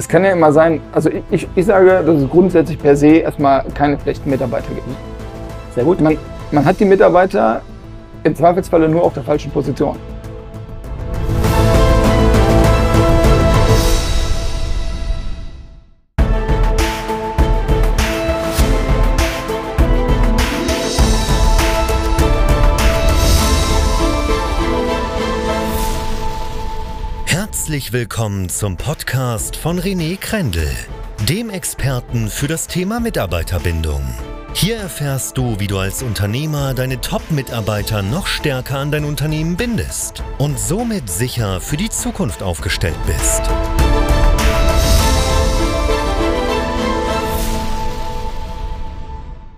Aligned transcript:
es 0.00 0.08
kann 0.08 0.24
ja 0.24 0.32
immer 0.32 0.50
sein, 0.50 0.80
also 0.92 1.10
ich, 1.30 1.46
ich, 1.54 1.66
sage, 1.66 2.02
dass 2.06 2.22
es 2.22 2.30
grundsätzlich 2.30 2.78
per 2.78 2.96
se 2.96 3.18
erstmal 3.18 3.64
keine 3.74 4.00
schlechten 4.00 4.30
Mitarbeiter 4.30 4.68
gibt. 4.74 4.86
Sehr 5.74 5.84
gut. 5.84 6.00
Man, 6.00 6.16
man 6.50 6.64
hat 6.64 6.80
die 6.80 6.86
Mitarbeiter 6.86 7.60
im 8.24 8.34
Zweifelsfalle 8.34 8.88
nur 8.88 9.02
auf 9.02 9.12
der 9.12 9.22
falschen 9.22 9.50
Position. 9.50 9.96
Herzlich 27.70 27.92
willkommen 27.92 28.48
zum 28.48 28.76
Podcast 28.76 29.54
von 29.54 29.78
René 29.78 30.18
Krendel, 30.18 30.68
dem 31.28 31.50
Experten 31.50 32.26
für 32.28 32.48
das 32.48 32.66
Thema 32.66 32.98
Mitarbeiterbindung. 32.98 34.02
Hier 34.54 34.76
erfährst 34.76 35.38
du, 35.38 35.60
wie 35.60 35.68
du 35.68 35.78
als 35.78 36.02
Unternehmer 36.02 36.74
deine 36.74 37.00
Top-Mitarbeiter 37.00 38.02
noch 38.02 38.26
stärker 38.26 38.78
an 38.78 38.90
dein 38.90 39.04
Unternehmen 39.04 39.56
bindest 39.56 40.24
und 40.38 40.58
somit 40.58 41.08
sicher 41.08 41.60
für 41.60 41.76
die 41.76 41.88
Zukunft 41.88 42.42
aufgestellt 42.42 42.98
bist. 43.06 43.42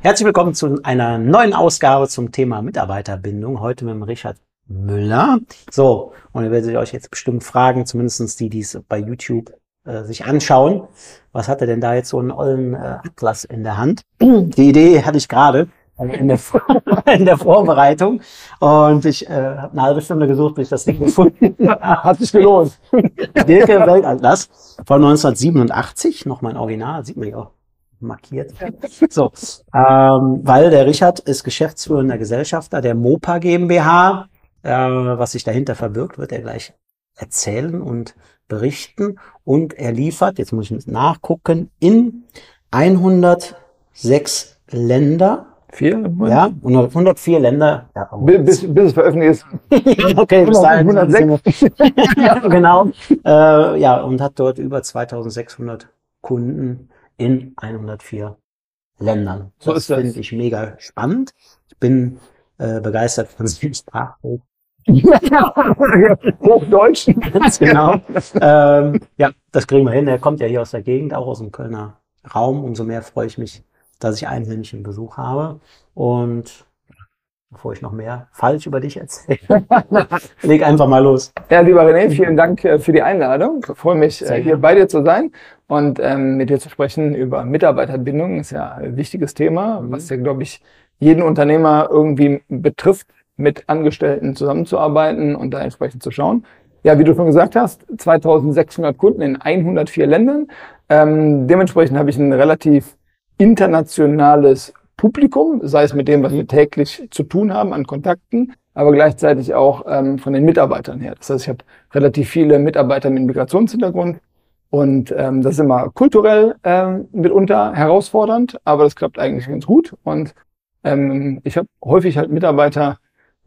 Herzlich 0.02 0.26
willkommen 0.26 0.52
zu 0.52 0.80
einer 0.82 1.16
neuen 1.16 1.54
Ausgabe 1.54 2.08
zum 2.08 2.30
Thema 2.30 2.60
Mitarbeiterbindung. 2.60 3.60
Heute 3.60 3.86
mit 3.86 4.06
Richard 4.06 4.36
Müller. 4.72 5.38
So, 5.70 6.12
und 6.32 6.44
ihr 6.44 6.50
werdet 6.50 6.76
euch 6.76 6.92
jetzt 6.92 7.10
bestimmt 7.10 7.44
fragen, 7.44 7.86
zumindestens 7.86 8.36
die, 8.36 8.48
die 8.48 8.60
es 8.60 8.78
bei 8.88 8.98
YouTube 8.98 9.52
äh, 9.84 10.04
sich 10.04 10.24
anschauen, 10.24 10.86
was 11.32 11.48
hat 11.48 11.60
er 11.60 11.66
denn 11.66 11.80
da 11.80 11.94
jetzt 11.94 12.10
so 12.10 12.18
einen 12.18 12.30
ollen 12.30 12.74
äh, 12.74 12.98
Atlas 13.04 13.44
in 13.44 13.64
der 13.64 13.78
Hand? 13.78 14.02
Die 14.20 14.68
Idee 14.68 15.02
hatte 15.02 15.18
ich 15.18 15.28
gerade 15.28 15.68
in 15.98 16.28
der, 16.28 16.38
in 17.14 17.24
der 17.24 17.36
Vorbereitung 17.36 18.20
und 18.60 19.04
ich 19.04 19.28
äh, 19.28 19.32
habe 19.32 19.72
eine 19.72 19.82
halbe 19.82 20.00
Stunde 20.00 20.26
gesucht, 20.26 20.54
bis 20.54 20.66
ich 20.66 20.70
das 20.70 20.84
Ding 20.84 20.98
gefunden 20.98 21.68
Hat 21.80 22.18
sich 22.18 22.32
gelohnt. 22.32 22.78
Dirke 23.46 23.80
Weltatlas 23.80 24.76
von 24.86 25.04
1987, 25.04 26.26
noch 26.26 26.42
mein 26.42 26.56
Original, 26.56 27.04
sieht 27.04 27.16
man 27.16 27.28
ja 27.28 27.36
auch 27.38 27.50
markiert. 27.98 28.52
So, 29.10 29.32
ähm, 29.74 30.40
weil 30.42 30.70
der 30.70 30.86
Richard 30.86 31.20
ist 31.20 31.44
geschäftsführender 31.44 32.18
Gesellschafter 32.18 32.80
der 32.80 32.94
Mopa 32.94 33.38
GmbH 33.38 34.28
äh, 34.62 34.70
was 34.70 35.32
sich 35.32 35.44
dahinter 35.44 35.74
verbirgt, 35.74 36.18
wird 36.18 36.32
er 36.32 36.40
gleich 36.40 36.74
erzählen 37.16 37.80
und 37.80 38.14
berichten. 38.48 39.18
Und 39.44 39.74
er 39.74 39.92
liefert, 39.92 40.38
jetzt 40.38 40.52
muss 40.52 40.70
ich 40.70 40.86
nachgucken, 40.86 41.70
in 41.78 42.24
106 42.70 44.58
Länder. 44.70 45.46
Vier? 45.70 46.12
Ja, 46.26 46.52
104 46.62 47.40
Länder. 47.40 47.88
Ja, 47.96 48.10
bis, 48.14 48.60
bis 48.74 48.84
es 48.84 48.92
veröffentlicht 48.92 49.44
ist. 49.70 50.16
okay, 50.18 50.44
bis 50.44 50.60
dahin 50.60 50.86
106. 50.96 51.60
ja, 52.16 52.38
genau. 52.40 52.90
Äh, 53.24 53.80
ja, 53.80 54.02
und 54.02 54.20
hat 54.20 54.32
dort 54.36 54.58
über 54.58 54.82
2600 54.82 55.88
Kunden 56.20 56.90
in 57.16 57.54
104 57.56 58.36
Ländern. 58.98 59.52
So 59.58 59.72
ist 59.72 59.88
das. 59.88 60.00
finde 60.00 60.20
ich 60.20 60.32
mega 60.32 60.74
spannend. 60.78 61.32
Ich 61.68 61.78
bin 61.78 62.18
äh, 62.58 62.80
begeistert 62.80 63.28
von 63.28 63.46
diesem 63.46 63.72
Sprachbild. 63.72 64.42
Hochdeutsch. 66.42 67.08
Ganz 67.32 67.58
genau. 67.58 67.94
ähm, 68.40 69.00
ja, 69.16 69.30
das 69.52 69.66
kriegen 69.66 69.84
wir 69.86 69.92
hin. 69.92 70.08
Er 70.08 70.18
kommt 70.18 70.40
ja 70.40 70.46
hier 70.46 70.62
aus 70.62 70.70
der 70.72 70.82
Gegend, 70.82 71.14
auch 71.14 71.26
aus 71.26 71.38
dem 71.38 71.52
Kölner 71.52 71.98
Raum. 72.34 72.64
Umso 72.64 72.84
mehr 72.84 73.02
freue 73.02 73.26
ich 73.26 73.38
mich, 73.38 73.62
dass 73.98 74.16
ich 74.16 74.28
einhändigen 74.28 74.82
Besuch 74.82 75.16
habe. 75.16 75.60
Und 75.94 76.64
bevor 77.50 77.72
ich 77.74 77.82
noch 77.82 77.92
mehr 77.92 78.28
falsch 78.32 78.66
über 78.66 78.80
dich 78.80 78.96
erzähle, 78.96 79.38
leg 80.42 80.64
einfach 80.66 80.86
mal 80.88 81.02
los. 81.02 81.32
Ja, 81.50 81.60
lieber 81.60 81.82
René, 81.84 82.08
vielen 82.10 82.36
Dank 82.36 82.64
äh, 82.64 82.78
für 82.78 82.92
die 82.92 83.02
Einladung. 83.02 83.64
Ich 83.68 83.76
freue 83.76 83.96
mich, 83.96 84.18
Sehr 84.18 84.30
äh, 84.30 84.34
hier 84.36 84.42
gerne. 84.52 84.58
bei 84.62 84.74
dir 84.74 84.88
zu 84.88 85.04
sein 85.04 85.32
und 85.68 85.98
ähm, 86.00 86.36
mit 86.38 86.48
dir 86.50 86.58
zu 86.58 86.70
sprechen 86.70 87.14
über 87.14 87.44
Mitarbeiterbindung. 87.44 88.40
Ist 88.40 88.52
ja 88.52 88.72
ein 88.72 88.96
wichtiges 88.96 89.34
Thema, 89.34 89.80
Mhm. 89.80 89.92
was 89.92 90.08
ja, 90.08 90.16
glaube 90.16 90.42
ich, 90.42 90.62
jeden 90.98 91.22
Unternehmer 91.22 91.88
irgendwie 91.90 92.42
betrifft, 92.48 93.08
mit 93.42 93.68
Angestellten 93.68 94.34
zusammenzuarbeiten 94.36 95.36
und 95.36 95.52
da 95.52 95.60
entsprechend 95.60 96.02
zu 96.02 96.10
schauen. 96.10 96.44
Ja, 96.84 96.98
wie 96.98 97.04
du 97.04 97.14
schon 97.14 97.26
gesagt 97.26 97.54
hast, 97.54 97.84
2600 97.96 98.96
Kunden 98.96 99.22
in 99.22 99.40
104 99.40 100.06
Ländern. 100.06 100.48
Ähm, 100.88 101.46
dementsprechend 101.46 101.98
habe 101.98 102.10
ich 102.10 102.16
ein 102.16 102.32
relativ 102.32 102.96
internationales 103.38 104.72
Publikum, 104.96 105.60
sei 105.62 105.84
es 105.84 105.94
mit 105.94 106.08
dem, 106.08 106.22
was 106.22 106.32
wir 106.32 106.46
täglich 106.46 107.08
zu 107.10 107.24
tun 107.24 107.52
haben 107.52 107.72
an 107.72 107.86
Kontakten, 107.86 108.52
aber 108.74 108.92
gleichzeitig 108.92 109.54
auch 109.54 109.84
ähm, 109.88 110.18
von 110.18 110.32
den 110.32 110.44
Mitarbeitern 110.44 111.00
her. 111.00 111.14
Das 111.16 111.30
heißt, 111.30 111.44
ich 111.44 111.48
habe 111.48 111.64
relativ 111.92 112.28
viele 112.30 112.58
Mitarbeiter 112.58 113.10
mit 113.10 113.24
Migrationshintergrund 113.24 114.18
und 114.72 115.14
ähm, 115.16 115.42
das 115.42 115.52
ist 115.52 115.58
immer 115.58 115.90
kulturell 115.90 116.54
ähm, 116.64 117.06
mitunter 117.12 117.74
herausfordernd, 117.74 118.58
aber 118.64 118.84
das 118.84 118.96
klappt 118.96 119.18
eigentlich 119.18 119.46
ganz 119.46 119.66
gut. 119.66 119.94
Und 120.02 120.34
ähm, 120.82 121.42
ich 121.44 121.58
habe 121.58 121.68
häufig 121.84 122.16
halt 122.16 122.30
Mitarbeiter, 122.30 122.98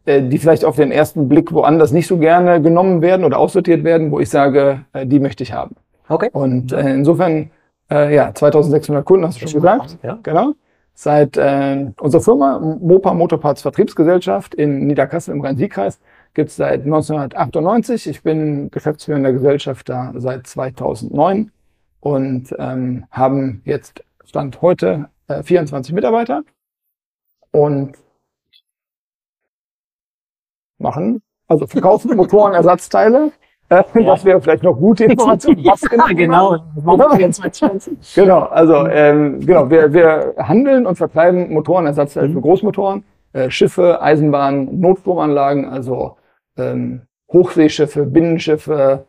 die 0.06 0.38
vielleicht 0.38 0.64
auf 0.64 0.76
den 0.76 0.92
ersten 0.92 1.28
Blick 1.28 1.52
woanders 1.52 1.92
nicht 1.92 2.06
so 2.06 2.18
gerne 2.18 2.62
genommen 2.62 3.02
werden 3.02 3.24
oder 3.24 3.38
aussortiert 3.38 3.84
werden, 3.84 4.10
wo 4.10 4.20
ich 4.20 4.30
sage, 4.30 4.84
äh, 4.92 5.06
die 5.06 5.20
möchte 5.20 5.42
ich 5.42 5.52
haben. 5.52 5.76
Okay. 6.08 6.30
Und 6.32 6.72
äh, 6.72 6.94
insofern, 6.94 7.50
äh, 7.90 8.14
ja, 8.14 8.32
2600 8.32 9.04
Kunden 9.04 9.26
hast 9.26 9.42
du 9.42 9.48
schon 9.48 9.60
gesagt. 9.60 9.98
Ja. 10.02 10.18
Genau. 10.22 10.52
Seit 10.94 11.36
äh, 11.36 11.90
unserer 12.00 12.22
Firma 12.22 12.58
Mopa 12.58 13.12
Motorparts 13.12 13.62
Vertriebsgesellschaft 13.62 14.54
in 14.54 14.86
Niederkassel 14.86 15.34
im 15.34 15.42
Rhein-Sieg-Kreis 15.42 16.00
gibt 16.32 16.50
es 16.50 16.56
seit 16.56 16.84
1998. 16.84 18.06
Ich 18.06 18.22
bin 18.22 18.70
geschäftsführender 18.70 19.32
Gesellschafter 19.32 20.12
seit 20.16 20.46
2009 20.46 21.50
und 22.00 22.54
ähm, 22.58 23.04
haben 23.10 23.62
jetzt 23.64 24.04
Stand 24.24 24.62
heute 24.62 25.08
äh, 25.28 25.42
24 25.42 25.94
Mitarbeiter 25.94 26.44
und 27.50 27.92
machen, 30.78 31.22
also 31.48 31.66
verkaufen 31.66 32.16
Motorenersatzteile. 32.16 33.32
Äh, 33.68 33.82
Das 34.04 34.24
wäre 34.24 34.40
vielleicht 34.40 34.62
noch 34.62 34.76
gute 34.76 35.06
Information. 35.06 35.56
Was 35.64 35.82
Ja, 35.82 36.06
genau. 36.14 36.56
Genau, 38.14 38.42
also 38.42 38.86
ähm, 38.86 39.40
genau, 39.40 39.68
wir, 39.68 39.92
wir 39.92 40.34
handeln 40.38 40.86
und 40.86 40.94
vertreiben 40.94 41.52
Motorenersatzteile 41.52 42.30
für 42.30 42.40
Großmotoren, 42.40 43.02
äh, 43.32 43.50
Schiffe, 43.50 44.00
Eisenbahnen, 44.00 44.78
Notstromanlagen, 44.78 45.64
also 45.64 46.16
ähm, 46.56 47.02
Hochseeschiffe, 47.32 48.06
Binnenschiffe, 48.06 49.04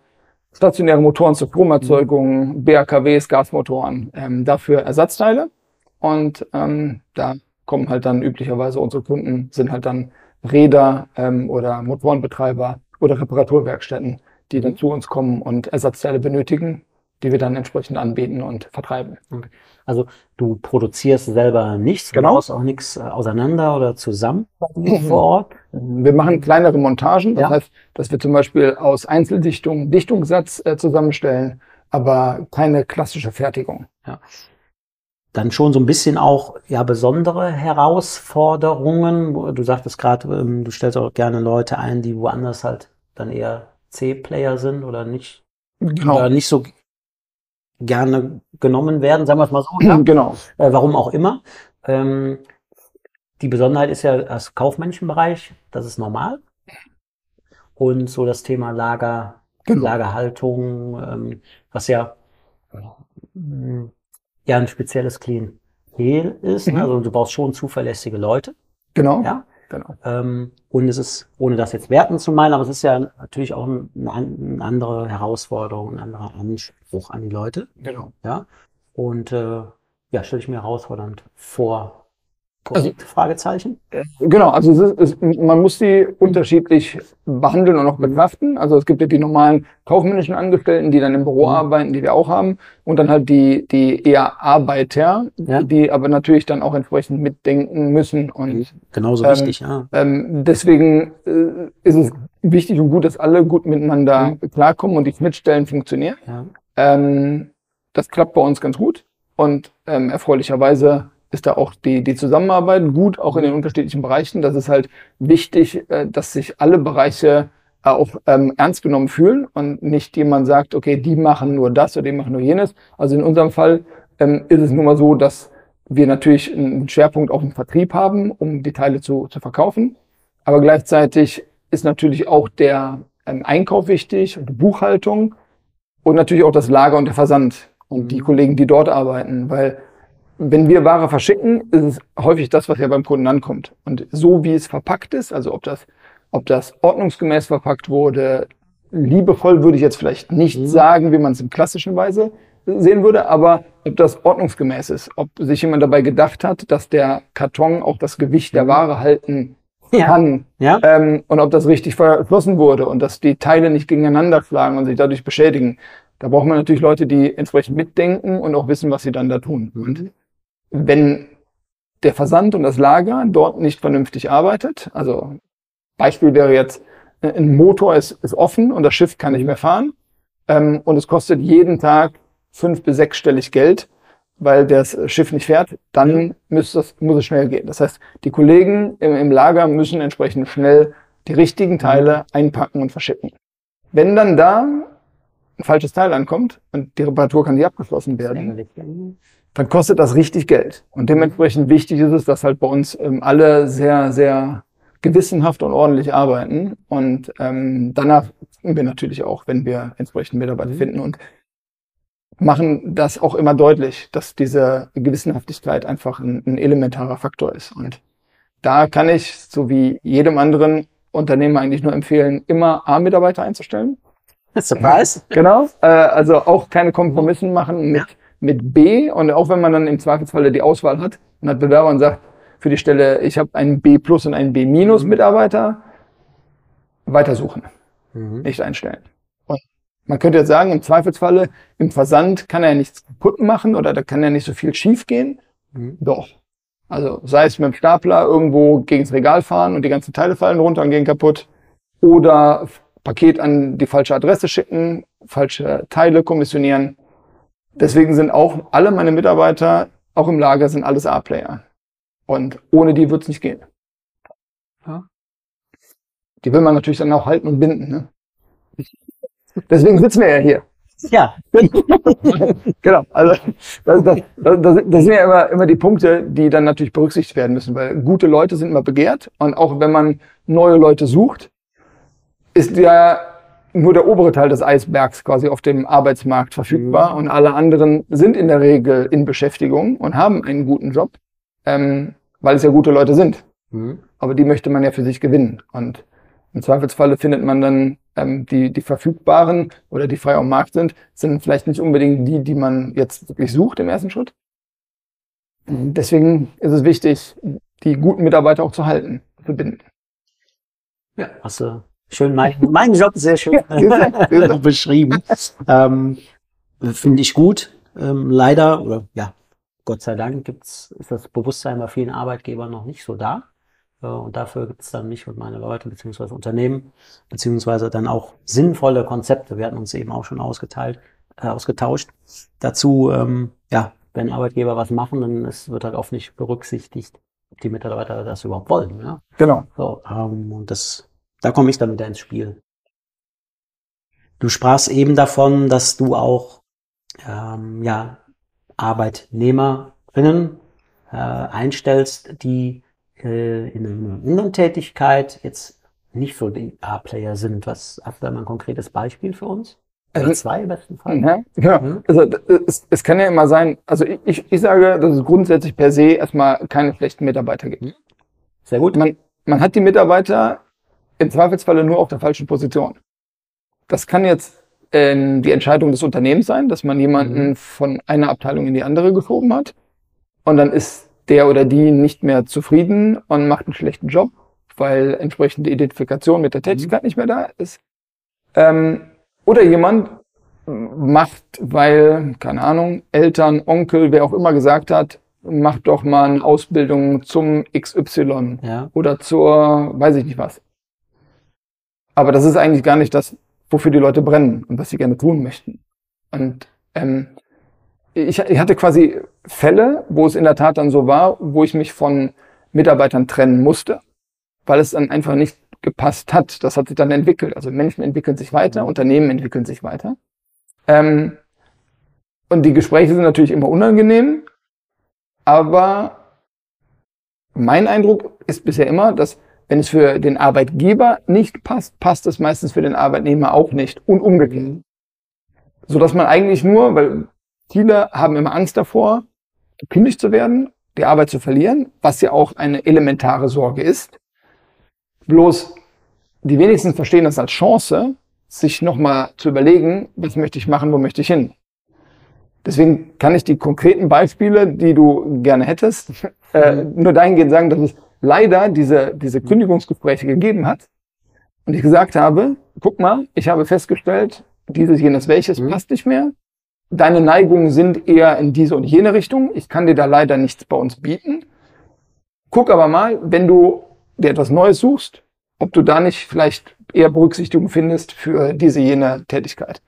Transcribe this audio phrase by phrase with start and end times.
[0.55, 5.51] stationäre Motoren zur Stromerzeugung, BAKWs, Gasmotoren, ähm, dafür Ersatzteile.
[5.99, 7.35] Und ähm, da
[7.66, 10.11] kommen halt dann üblicherweise unsere Kunden, sind halt dann
[10.52, 14.19] Räder ähm, oder Motorenbetreiber oder Reparaturwerkstätten,
[14.52, 16.84] die dann zu uns kommen und Ersatzteile benötigen,
[17.24, 19.18] die wir dann entsprechend anbieten und vertreiben.
[19.85, 20.06] Also
[20.38, 22.30] du produzierst selber nichts, Genau.
[22.30, 25.53] du baust auch nichts äh, auseinander oder zusammen dir vor Ort.
[25.72, 27.50] Wir machen kleinere Montagen, das Ja.
[27.50, 33.85] heißt, dass wir zum Beispiel aus Einzeldichtung Dichtungssatz äh, zusammenstellen, aber keine klassische Fertigung.
[35.37, 39.53] Dann schon so ein bisschen auch ja besondere Herausforderungen.
[39.53, 43.67] Du sagtest gerade, ähm, du stellst auch gerne Leute ein, die woanders halt dann eher
[43.89, 45.43] C-Player sind oder nicht
[45.79, 46.16] Genau.
[46.16, 46.63] oder nicht so
[47.79, 49.69] gerne genommen werden, sagen wir es mal so.
[49.81, 49.97] Ja?
[50.03, 50.34] Genau.
[50.57, 51.43] äh, warum auch immer.
[51.84, 52.39] Ähm,
[53.43, 56.41] die Besonderheit ist ja das kaufmännischen Bereich, das ist normal.
[57.75, 59.84] Und so das Thema Lager, Genau.
[59.84, 61.41] Lagerhaltung, ähm,
[61.72, 62.16] was ja,
[63.35, 63.89] mh,
[64.47, 66.67] ja ein spezielles Klientel ist.
[66.67, 66.78] Mhm.
[66.78, 68.55] Also du brauchst schon zuverlässige Leute.
[68.94, 69.22] Genau.
[69.23, 69.46] Ja.
[69.70, 69.96] Genau.
[70.05, 73.53] Ähm, und es ist, ohne das jetzt werten zu meinen, aber es ist ja natürlich
[73.53, 77.67] auch ein, eine andere Herausforderung, ein anderer Anspruch an die Leute.
[77.76, 78.14] Genau.
[78.23, 78.46] Ja.
[78.94, 79.64] Und äh,
[80.11, 82.07] ja, stelle ich mir herausfordernd vor.
[82.75, 82.91] Also-?
[82.97, 83.79] Fragezeichen.
[84.19, 88.58] Genau, also es ist, es, man muss die unterschiedlich behandeln und auch betrachten.
[88.58, 91.55] Also es gibt ja die normalen kaufmännischen Angestellten, die dann im Büro Mhm.
[91.55, 92.58] arbeiten, die wir auch haben.
[92.84, 95.61] Und dann halt die, die eher Arbeiter, Ja.
[95.64, 98.29] die aber natürlich dann auch entsprechend mitdenken müssen.
[98.31, 99.87] Und Genauso Ähm, wichtig, ja.
[99.91, 102.11] ähm, deswegen äh, ist es
[102.41, 106.16] wichtig und gut, dass alle gut miteinander klarkommen und die Schnittstellen funktionieren.
[106.28, 106.46] ja.
[106.75, 107.49] Ähm,
[107.93, 109.03] das klappt bei uns ganz gut
[109.35, 114.41] und ähm, erfreulicherweise ist da auch die, die Zusammenarbeit gut, auch in den unterschiedlichen Bereichen.
[114.41, 114.90] Das ist halt
[115.20, 117.50] wichtig, äh, dass sich alle Bereiche
[117.84, 121.97] äh, auch ähm, ernst genommen fühlen und nicht jemand sagt, okay, die machen nur das
[121.97, 122.76] oder die machen nur jenes.
[122.97, 123.84] Also in unserem Fall
[124.20, 125.52] ähm, ist es nun mal so, dass
[125.90, 129.96] wir natürlich einen Schwerpunkt auf dem Vertrieb haben, um die Teile zu, zu verkaufen.
[130.44, 135.35] Aber gleichzeitig ist natürlich auch der ähm, Einkauf wichtig und die Buchhaltung
[136.03, 138.26] und natürlich auch das Lager und der Versand und die Mhm.
[138.26, 139.78] Kollegen, die dort arbeiten, weil
[140.37, 143.73] wenn wir Ware verschicken, ist es häufig das, was ja beim Kunden ankommt.
[143.85, 145.85] Und so wie es verpackt ist, also ob das,
[146.31, 148.47] ob das ordnungsgemäß verpackt wurde,
[148.91, 150.67] liebevoll würde ich jetzt vielleicht nicht Mhm.
[150.67, 152.31] sagen, wie man es in klassischen Weise
[152.66, 157.22] sehen würde, aber ob das ordnungsgemäß ist, ob sich jemand dabei gedacht hat, dass der
[157.34, 158.67] Karton auch das Gewicht der Mhm.
[158.67, 159.55] Ware halten
[159.93, 160.05] Ja.
[160.05, 160.79] kann Ja.
[160.84, 164.85] ähm, und ob das richtig verschlossen wurde und dass die Teile nicht gegeneinander schlagen und
[164.85, 165.78] sich dadurch beschädigen.
[166.19, 169.39] Da braucht man natürlich Leute, die entsprechend mitdenken und auch wissen, was sie dann da
[169.39, 169.72] tun.
[169.75, 170.11] Und
[170.69, 171.28] wenn
[172.03, 175.35] der Versand und das Lager dort nicht vernünftig arbeitet, also
[175.97, 176.81] Beispiel wäre jetzt,
[177.22, 179.93] äh, ein Motor ist, ist offen und das Schiff kann nicht mehr fahren
[180.47, 182.14] ähm, und es kostet jeden Tag
[182.52, 183.90] fünf bis sechsstellig Geld,
[184.37, 187.66] weil das Schiff nicht fährt, dann muss, das, muss es schnell gehen.
[187.66, 190.93] Das heißt, die Kollegen im, im Lager müssen entsprechend schnell
[191.28, 193.31] die richtigen Teile einpacken und verschicken.
[193.91, 194.61] Wenn dann da
[195.58, 198.67] ein falsches Teil ankommt und die Reparatur kann nicht abgeschlossen werden,
[199.58, 200.86] dann kostet das richtig Geld.
[200.92, 204.64] Und dementsprechend wichtig ist es, dass halt bei uns ähm, alle sehr, sehr
[205.02, 206.78] gewissenhaft und ordentlich arbeiten.
[206.88, 208.28] Und ähm, danach
[208.62, 210.78] wir natürlich auch, wenn wir entsprechend Mitarbeiter Mhm.
[210.78, 211.18] finden und
[212.38, 217.72] machen das auch immer deutlich, dass diese Gewissenhaftigkeit einfach ein, ein elementarer Faktor ist.
[217.72, 218.00] Und
[218.62, 223.98] da kann ich, so wie jedem anderen Unternehmer eigentlich nur empfehlen, immer A-Mitarbeiter einzustellen.
[224.56, 225.24] Surprise.
[225.30, 225.68] Genau.
[225.82, 229.09] Äh, also auch keine Kompromissen machen mit, mit B.
[229.11, 232.19] Und auch wenn man dann im Zweifelsfalle die Auswahl hat und hat Bewerber und sagt,
[232.59, 235.81] für die Stelle, ich habe einen B plus und einen B minus Mitarbeiter,
[237.05, 237.63] weitersuchen,
[238.13, 238.41] Mhm.
[238.41, 238.99] nicht einstellen.
[239.45, 239.59] Und
[240.05, 244.01] man könnte jetzt sagen, im Zweifelsfalle, im Versand kann er nichts kaputt machen oder da
[244.03, 245.39] kann ja nicht so viel schief gehen.
[245.73, 245.97] Mhm.
[245.99, 246.28] Doch.
[246.89, 250.59] Also sei es mit dem Stapler irgendwo gegens Regal fahren und die ganzen Teile fallen
[250.59, 251.47] runter und gehen kaputt.
[252.01, 252.67] Oder
[253.03, 256.98] Paket an die falsche Adresse schicken, falsche Teile kommissionieren.
[257.79, 261.63] Deswegen sind auch alle meine Mitarbeiter, auch im Lager, sind alles A-Player.
[262.25, 263.60] Und ohne die wird's nicht gehen.
[264.86, 265.03] Ja.
[266.44, 267.89] Die will man natürlich dann auch halten und binden.
[267.89, 268.08] Ne?
[269.70, 270.63] Deswegen sitzen wir ja hier.
[271.10, 271.36] Ja.
[272.82, 273.34] Genau, also
[273.86, 277.36] das, das, das, das das sind ja immer, immer die Punkte, die dann natürlich berücksichtigt
[277.36, 281.51] werden müssen, weil gute Leute sind immer begehrt und auch wenn man neue Leute sucht,
[282.53, 283.20] ist ja
[283.82, 288.36] nur der obere Teil des Eisbergs quasi auf dem Arbeitsmarkt verfügbar und alle anderen sind
[288.36, 291.12] in der Regel in Beschäftigung und haben einen guten Job,
[291.66, 293.44] ähm, weil es ja gute Leute sind.
[293.72, 294.00] Mhm.
[294.20, 295.62] Aber die möchte man ja für sich gewinnen.
[295.72, 296.04] Und
[296.54, 300.96] im Zweifelsfalle findet man dann ähm, die, die verfügbaren oder die frei am Markt sind,
[301.13, 304.34] sind vielleicht nicht unbedingt die, die man jetzt wirklich sucht im ersten Schritt.
[305.68, 307.36] Deswegen ist es wichtig,
[307.84, 309.80] die guten Mitarbeiter auch zu halten, zu binden.
[311.18, 311.30] Ja.
[311.42, 313.64] Hast du schön mein, meinen Job sehr schön
[314.62, 315.22] beschrieben.
[315.68, 316.18] Ähm,
[316.82, 317.72] Finde ich gut.
[317.98, 319.34] Ähm, leider, oder ja,
[319.86, 323.44] Gott sei Dank gibt's, ist das Bewusstsein bei vielen Arbeitgebern noch nicht so da.
[324.02, 326.94] Äh, Und dafür gibt es dann mich und meine Leute beziehungsweise Unternehmen
[327.30, 329.58] beziehungsweise dann auch sinnvolle Konzepte.
[329.58, 331.00] Wir hatten uns eben auch schon ausgeteilt,
[331.42, 332.10] äh, ausgetauscht.
[332.60, 337.20] Dazu, ähm, ja, wenn Arbeitgeber was machen, dann ist, wird halt oft nicht berücksichtigt,
[337.52, 339.00] ob die Mitarbeiter das überhaupt wollen.
[339.00, 339.22] Ja?
[339.38, 339.64] Genau.
[339.76, 341.07] So, ähm, und das,
[341.41, 342.62] da komme ich dann wieder ins Spiel.
[344.39, 346.62] Du sprachst eben davon, dass du auch
[347.27, 348.20] ähm, ja,
[348.75, 350.60] Arbeitnehmerinnen
[351.12, 352.84] äh, einstellst, die
[353.24, 355.82] äh, in einer anderen Tätigkeit jetzt
[356.13, 357.65] nicht so die A-Player sind.
[357.67, 359.77] Was hast du da mal ein konkretes Beispiel für uns?
[360.15, 361.20] Oder Ähm, zwei im besten Fall.
[361.20, 361.82] Ja, genau.
[361.82, 362.03] Mhm.
[362.08, 365.24] Also d- es, es kann ja immer sein, also ich- ich, ich sage, dass es
[365.24, 367.96] grundsätzlich per se erstmal keine schlechten Mitarbeiter gibt.
[368.63, 368.96] Sehr gut.
[368.96, 370.62] Man, man hat die Mitarbeiter
[371.18, 372.96] im Zweifelsfalle nur auf der falschen Position.
[373.88, 377.56] Das kann jetzt äh, die Entscheidung des Unternehmens sein, dass man jemanden mhm.
[377.56, 379.74] von einer Abteilung in die andere geschoben hat
[380.44, 384.32] und dann ist der oder die nicht mehr zufrieden und macht einen schlechten Job,
[384.78, 386.64] weil entsprechende Identifikation mit der mhm.
[386.64, 387.08] Tätigkeit mhm.
[387.08, 387.80] nicht mehr da ist.
[388.56, 389.02] Ähm,
[389.46, 390.10] oder jemand
[390.66, 396.44] macht, weil, keine Ahnung, Eltern, Onkel, wer auch immer gesagt hat, mach doch mal eine
[396.44, 398.90] Ausbildung zum XY ja.
[398.94, 400.62] oder zur, weiß ich nicht was.
[402.18, 403.38] Aber das ist eigentlich gar nicht das,
[403.70, 405.82] wofür die Leute brennen und was sie gerne tun möchten.
[406.32, 407.28] Und ähm,
[408.16, 411.76] ich, ich hatte quasi Fälle, wo es in der Tat dann so war, wo ich
[411.76, 412.34] mich von
[412.72, 414.00] Mitarbeitern trennen musste,
[414.66, 416.64] weil es dann einfach nicht gepasst hat.
[416.64, 417.56] Das hat sich dann entwickelt.
[417.56, 418.88] Also Menschen entwickeln sich weiter, mhm.
[418.88, 420.18] Unternehmen entwickeln sich weiter.
[420.88, 421.38] Ähm,
[422.50, 424.42] und die Gespräche sind natürlich immer unangenehm,
[425.46, 426.42] aber
[427.54, 432.40] mein Eindruck ist bisher immer, dass wenn es für den Arbeitgeber nicht passt, passt es
[432.40, 434.82] meistens für den Arbeitnehmer auch nicht und umgekehrt.
[435.88, 437.28] So dass man eigentlich nur, weil
[437.72, 439.24] viele haben immer Angst davor,
[439.78, 444.18] gekündigt zu werden, die Arbeit zu verlieren, was ja auch eine elementare Sorge ist.
[445.28, 445.76] Bloß
[446.42, 448.16] die wenigsten verstehen das als Chance,
[448.48, 451.54] sich nochmal zu überlegen, was möchte ich machen, wo möchte ich hin.
[452.66, 456.12] Deswegen kann ich die konkreten Beispiele, die du gerne hättest,
[456.54, 460.90] äh, nur dahingehend sagen, dass es leider diese, diese Kündigungsgespräche gegeben hat
[461.66, 465.70] und ich gesagt habe, guck mal, ich habe festgestellt, dieses, jenes, welches mhm.
[465.70, 466.32] passt nicht mehr.
[466.90, 469.52] Deine Neigungen sind eher in diese und jene Richtung.
[469.54, 471.46] Ich kann dir da leider nichts bei uns bieten.
[472.50, 473.84] Guck aber mal, wenn du
[474.18, 475.24] dir etwas Neues suchst,
[475.60, 479.82] ob du da nicht vielleicht eher Berücksichtigung findest für diese jene Tätigkeit.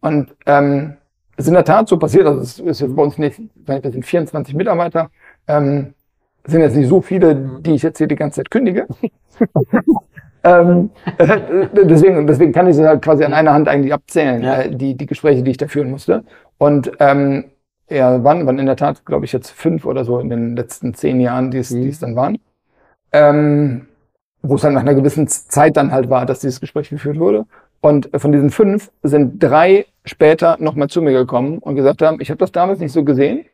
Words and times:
Und 0.00 0.34
ähm, 0.46 0.96
es 1.36 1.44
ist 1.44 1.48
in 1.48 1.54
der 1.54 1.64
Tat 1.64 1.88
so 1.88 1.98
passiert, 1.98 2.26
also 2.26 2.40
es 2.40 2.80
ist 2.80 2.94
bei 2.94 3.02
uns 3.02 3.16
nicht, 3.16 3.40
wir 3.54 3.90
sind 3.90 4.04
24 4.04 4.54
Mitarbeiter, 4.54 5.10
ähm, 5.48 5.94
sind 6.44 6.60
jetzt 6.60 6.76
nicht 6.76 6.88
so 6.88 7.00
viele, 7.00 7.34
die 7.60 7.72
ich 7.74 7.82
jetzt 7.82 7.98
hier 7.98 8.06
die 8.06 8.16
ganze 8.16 8.36
Zeit 8.36 8.50
kündige. 8.50 8.86
ähm, 10.44 10.90
äh, 11.18 11.68
deswegen, 11.72 12.26
deswegen 12.26 12.52
kann 12.52 12.66
ich 12.66 12.76
es 12.76 12.82
halt 12.82 13.02
quasi 13.02 13.24
an 13.24 13.32
einer 13.32 13.52
Hand 13.52 13.68
eigentlich 13.68 13.92
abzählen, 13.92 14.42
ja. 14.42 14.62
äh, 14.62 14.74
die, 14.74 14.96
die 14.96 15.06
Gespräche, 15.06 15.42
die 15.42 15.52
ich 15.52 15.56
da 15.56 15.68
führen 15.68 15.90
musste. 15.90 16.24
Und 16.58 16.92
ähm, 16.98 17.52
ja, 17.88 18.22
wann, 18.24 18.46
wann 18.46 18.58
in 18.58 18.66
der 18.66 18.76
Tat, 18.76 19.04
glaube 19.04 19.24
ich, 19.24 19.32
jetzt 19.32 19.50
fünf 19.50 19.84
oder 19.84 20.04
so 20.04 20.18
in 20.18 20.30
den 20.30 20.56
letzten 20.56 20.94
zehn 20.94 21.20
Jahren, 21.20 21.50
die 21.50 21.58
es, 21.58 21.70
mhm. 21.70 21.82
die 21.82 21.88
es 21.88 21.98
dann 21.98 22.16
waren. 22.16 22.38
Ähm, 23.12 23.86
wo 24.42 24.56
es 24.56 24.62
dann 24.62 24.74
nach 24.74 24.80
einer 24.80 24.94
gewissen 24.94 25.28
Zeit 25.28 25.76
dann 25.76 25.92
halt 25.92 26.10
war, 26.10 26.26
dass 26.26 26.40
dieses 26.40 26.60
Gespräch 26.60 26.90
geführt 26.90 27.18
wurde. 27.18 27.46
Und 27.80 28.10
von 28.14 28.32
diesen 28.32 28.50
fünf 28.50 28.90
sind 29.02 29.42
drei 29.42 29.86
später 30.04 30.56
nochmal 30.58 30.88
zu 30.88 31.02
mir 31.02 31.12
gekommen 31.12 31.58
und 31.58 31.76
gesagt 31.76 32.02
haben, 32.02 32.20
ich 32.20 32.30
habe 32.30 32.38
das 32.38 32.52
damals 32.52 32.80
nicht 32.80 32.92
so 32.92 33.04
gesehen, 33.04 33.44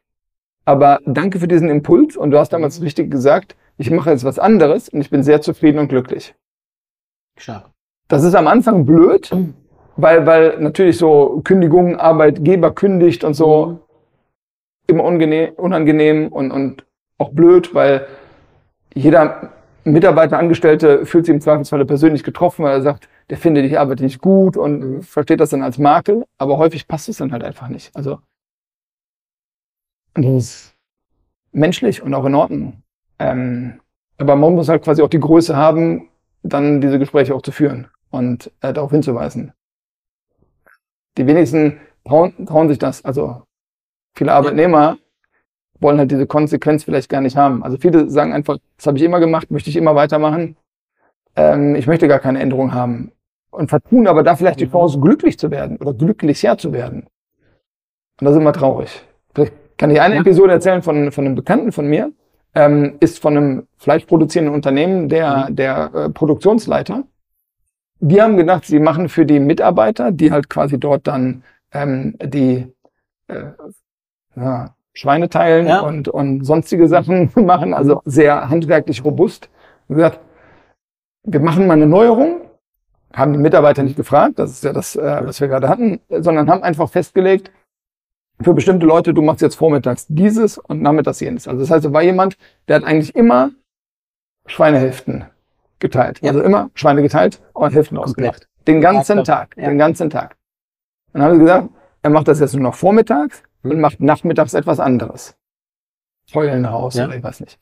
aber 0.68 1.00
danke 1.06 1.40
für 1.40 1.48
diesen 1.48 1.70
Impuls 1.70 2.14
und 2.14 2.30
du 2.30 2.38
hast 2.38 2.52
damals 2.52 2.82
richtig 2.82 3.10
gesagt, 3.10 3.56
ich 3.78 3.90
mache 3.90 4.10
jetzt 4.10 4.22
was 4.22 4.38
anderes 4.38 4.90
und 4.90 5.00
ich 5.00 5.08
bin 5.08 5.22
sehr 5.22 5.40
zufrieden 5.40 5.78
und 5.78 5.88
glücklich. 5.88 6.34
Stark. 7.38 7.70
Das 8.08 8.22
ist 8.22 8.34
am 8.34 8.46
Anfang 8.46 8.84
blöd, 8.84 9.34
weil, 9.96 10.26
weil 10.26 10.60
natürlich 10.60 10.98
so 10.98 11.40
Kündigungen, 11.42 11.96
Arbeitgeber 11.96 12.74
kündigt 12.74 13.24
und 13.24 13.32
so 13.32 13.66
mhm. 13.66 13.78
immer 14.88 15.04
unangenehm 15.04 16.28
und, 16.28 16.50
und 16.50 16.84
auch 17.16 17.30
blöd, 17.30 17.74
weil 17.74 18.06
jeder 18.92 19.54
Mitarbeiter, 19.84 20.38
Angestellte 20.38 21.06
fühlt 21.06 21.24
sich 21.24 21.34
im 21.34 21.40
Zweifelsfalle 21.40 21.86
persönlich 21.86 22.24
getroffen, 22.24 22.66
weil 22.66 22.74
er 22.74 22.82
sagt, 22.82 23.08
der 23.30 23.38
findet 23.38 23.70
die 23.70 23.78
Arbeit 23.78 24.00
nicht 24.00 24.20
gut 24.20 24.58
und 24.58 24.80
mhm. 24.80 25.02
versteht 25.02 25.40
das 25.40 25.48
dann 25.48 25.62
als 25.62 25.78
Makel, 25.78 26.26
aber 26.36 26.58
häufig 26.58 26.86
passt 26.86 27.08
es 27.08 27.16
dann 27.16 27.32
halt 27.32 27.42
einfach 27.42 27.68
nicht. 27.68 27.90
Also 27.96 28.18
das 30.22 30.44
ist 30.44 30.74
menschlich 31.52 32.02
und 32.02 32.14
auch 32.14 32.24
in 32.24 32.34
Ordnung. 32.34 32.82
Ähm, 33.18 33.80
aber 34.18 34.36
man 34.36 34.54
muss 34.54 34.68
halt 34.68 34.82
quasi 34.82 35.02
auch 35.02 35.08
die 35.08 35.20
Größe 35.20 35.56
haben, 35.56 36.08
dann 36.42 36.80
diese 36.80 36.98
Gespräche 36.98 37.34
auch 37.34 37.42
zu 37.42 37.52
führen 37.52 37.88
und 38.10 38.50
äh, 38.60 38.72
darauf 38.72 38.90
hinzuweisen. 38.90 39.52
Die 41.16 41.26
wenigsten 41.26 41.80
trauen, 42.04 42.46
trauen 42.46 42.68
sich 42.68 42.78
das. 42.78 43.04
Also 43.04 43.42
viele 44.14 44.32
Arbeitnehmer 44.32 44.98
wollen 45.80 45.98
halt 45.98 46.10
diese 46.10 46.26
Konsequenz 46.26 46.84
vielleicht 46.84 47.08
gar 47.08 47.20
nicht 47.20 47.36
haben. 47.36 47.62
Also 47.62 47.76
viele 47.76 48.10
sagen 48.10 48.32
einfach, 48.32 48.58
das 48.76 48.86
habe 48.86 48.98
ich 48.98 49.04
immer 49.04 49.20
gemacht, 49.20 49.50
möchte 49.50 49.70
ich 49.70 49.76
immer 49.76 49.94
weitermachen. 49.94 50.56
Ähm, 51.36 51.74
ich 51.76 51.86
möchte 51.86 52.08
gar 52.08 52.18
keine 52.18 52.40
Änderung 52.40 52.74
haben. 52.74 53.12
Und 53.50 53.70
vertun 53.70 54.06
aber 54.06 54.22
da 54.22 54.36
vielleicht 54.36 54.60
die 54.60 54.66
mhm. 54.66 54.72
Chance, 54.72 55.00
glücklich 55.00 55.38
zu 55.38 55.50
werden 55.50 55.78
oder 55.78 55.94
glücklicher 55.94 56.58
zu 56.58 56.72
werden. 56.72 57.06
Und 58.20 58.24
das 58.24 58.32
ist 58.32 58.40
immer 58.40 58.52
traurig. 58.52 59.04
Vielleicht 59.34 59.54
kann 59.78 59.90
ich 59.90 60.00
eine 60.00 60.16
ja. 60.16 60.20
Episode 60.20 60.52
erzählen 60.52 60.82
von, 60.82 61.10
von 61.12 61.24
einem 61.24 61.34
Bekannten 61.34 61.72
von 61.72 61.86
mir, 61.86 62.12
ähm, 62.54 62.96
ist 63.00 63.20
von 63.20 63.36
einem 63.36 63.66
fleischproduzierenden 63.78 64.54
Unternehmen 64.54 65.08
der, 65.08 65.48
mhm. 65.48 65.56
der 65.56 65.90
äh, 65.94 66.10
Produktionsleiter. 66.10 67.04
Die 68.00 68.20
haben 68.20 68.36
gedacht, 68.36 68.64
sie 68.66 68.80
machen 68.80 69.08
für 69.08 69.24
die 69.24 69.40
Mitarbeiter, 69.40 70.12
die 70.12 70.30
halt 70.30 70.50
quasi 70.50 70.78
dort 70.78 71.06
dann 71.06 71.42
ähm, 71.72 72.16
die 72.22 72.66
äh, 73.28 73.52
ja, 74.36 74.74
Schweine 74.94 75.28
teilen 75.28 75.68
ja. 75.68 75.80
und, 75.80 76.08
und 76.08 76.44
sonstige 76.44 76.88
Sachen 76.88 77.30
machen, 77.36 77.74
also 77.74 78.02
sehr 78.04 78.48
handwerklich 78.48 79.04
robust. 79.04 79.48
Und 79.88 79.96
gesagt, 79.96 80.20
wir 81.24 81.40
machen 81.40 81.66
mal 81.66 81.74
eine 81.74 81.86
Neuerung, 81.86 82.40
haben 83.12 83.32
die 83.32 83.38
Mitarbeiter 83.38 83.82
nicht 83.82 83.96
gefragt, 83.96 84.38
das 84.38 84.50
ist 84.50 84.64
ja 84.64 84.72
das, 84.72 84.96
äh, 84.96 85.20
was 85.24 85.40
wir 85.40 85.48
gerade 85.48 85.68
hatten, 85.68 86.00
sondern 86.08 86.50
haben 86.50 86.62
einfach 86.62 86.88
festgelegt, 86.88 87.50
für 88.40 88.54
bestimmte 88.54 88.86
Leute, 88.86 89.14
du 89.14 89.22
machst 89.22 89.42
jetzt 89.42 89.56
vormittags 89.56 90.06
dieses 90.08 90.58
und 90.58 90.80
nachmittags 90.82 91.20
jenes. 91.20 91.48
Also 91.48 91.60
das 91.60 91.70
heißt, 91.70 91.84
da 91.84 91.92
war 91.92 92.02
jemand, 92.02 92.36
der 92.68 92.76
hat 92.76 92.84
eigentlich 92.84 93.14
immer 93.14 93.50
Schweinehälften 94.46 95.24
geteilt. 95.78 96.20
Ja. 96.22 96.30
Also 96.30 96.42
immer 96.42 96.70
Schweine 96.74 97.02
geteilt 97.02 97.40
und 97.52 97.72
Hälften 97.72 97.98
ausgemacht. 97.98 98.48
Den 98.66 98.80
ganzen 98.80 99.24
Tag, 99.24 99.56
ja. 99.56 99.68
den 99.68 99.78
ganzen 99.78 100.10
Tag. 100.10 100.36
Dann 101.12 101.22
haben 101.22 101.34
sie 101.34 101.40
gesagt, 101.40 101.70
er 102.02 102.10
macht 102.10 102.28
das 102.28 102.40
jetzt 102.40 102.54
nur 102.54 102.62
noch 102.62 102.74
vormittags 102.74 103.42
und 103.62 103.72
hm. 103.72 103.80
macht 103.80 104.00
nachmittags 104.00 104.54
etwas 104.54 104.80
anderes. 104.80 105.36
Heulen 106.34 106.64
raus 106.64 106.94
ja. 106.94 107.06
oder 107.06 107.16
ich 107.16 107.22
weiß 107.22 107.40
nicht. 107.40 107.58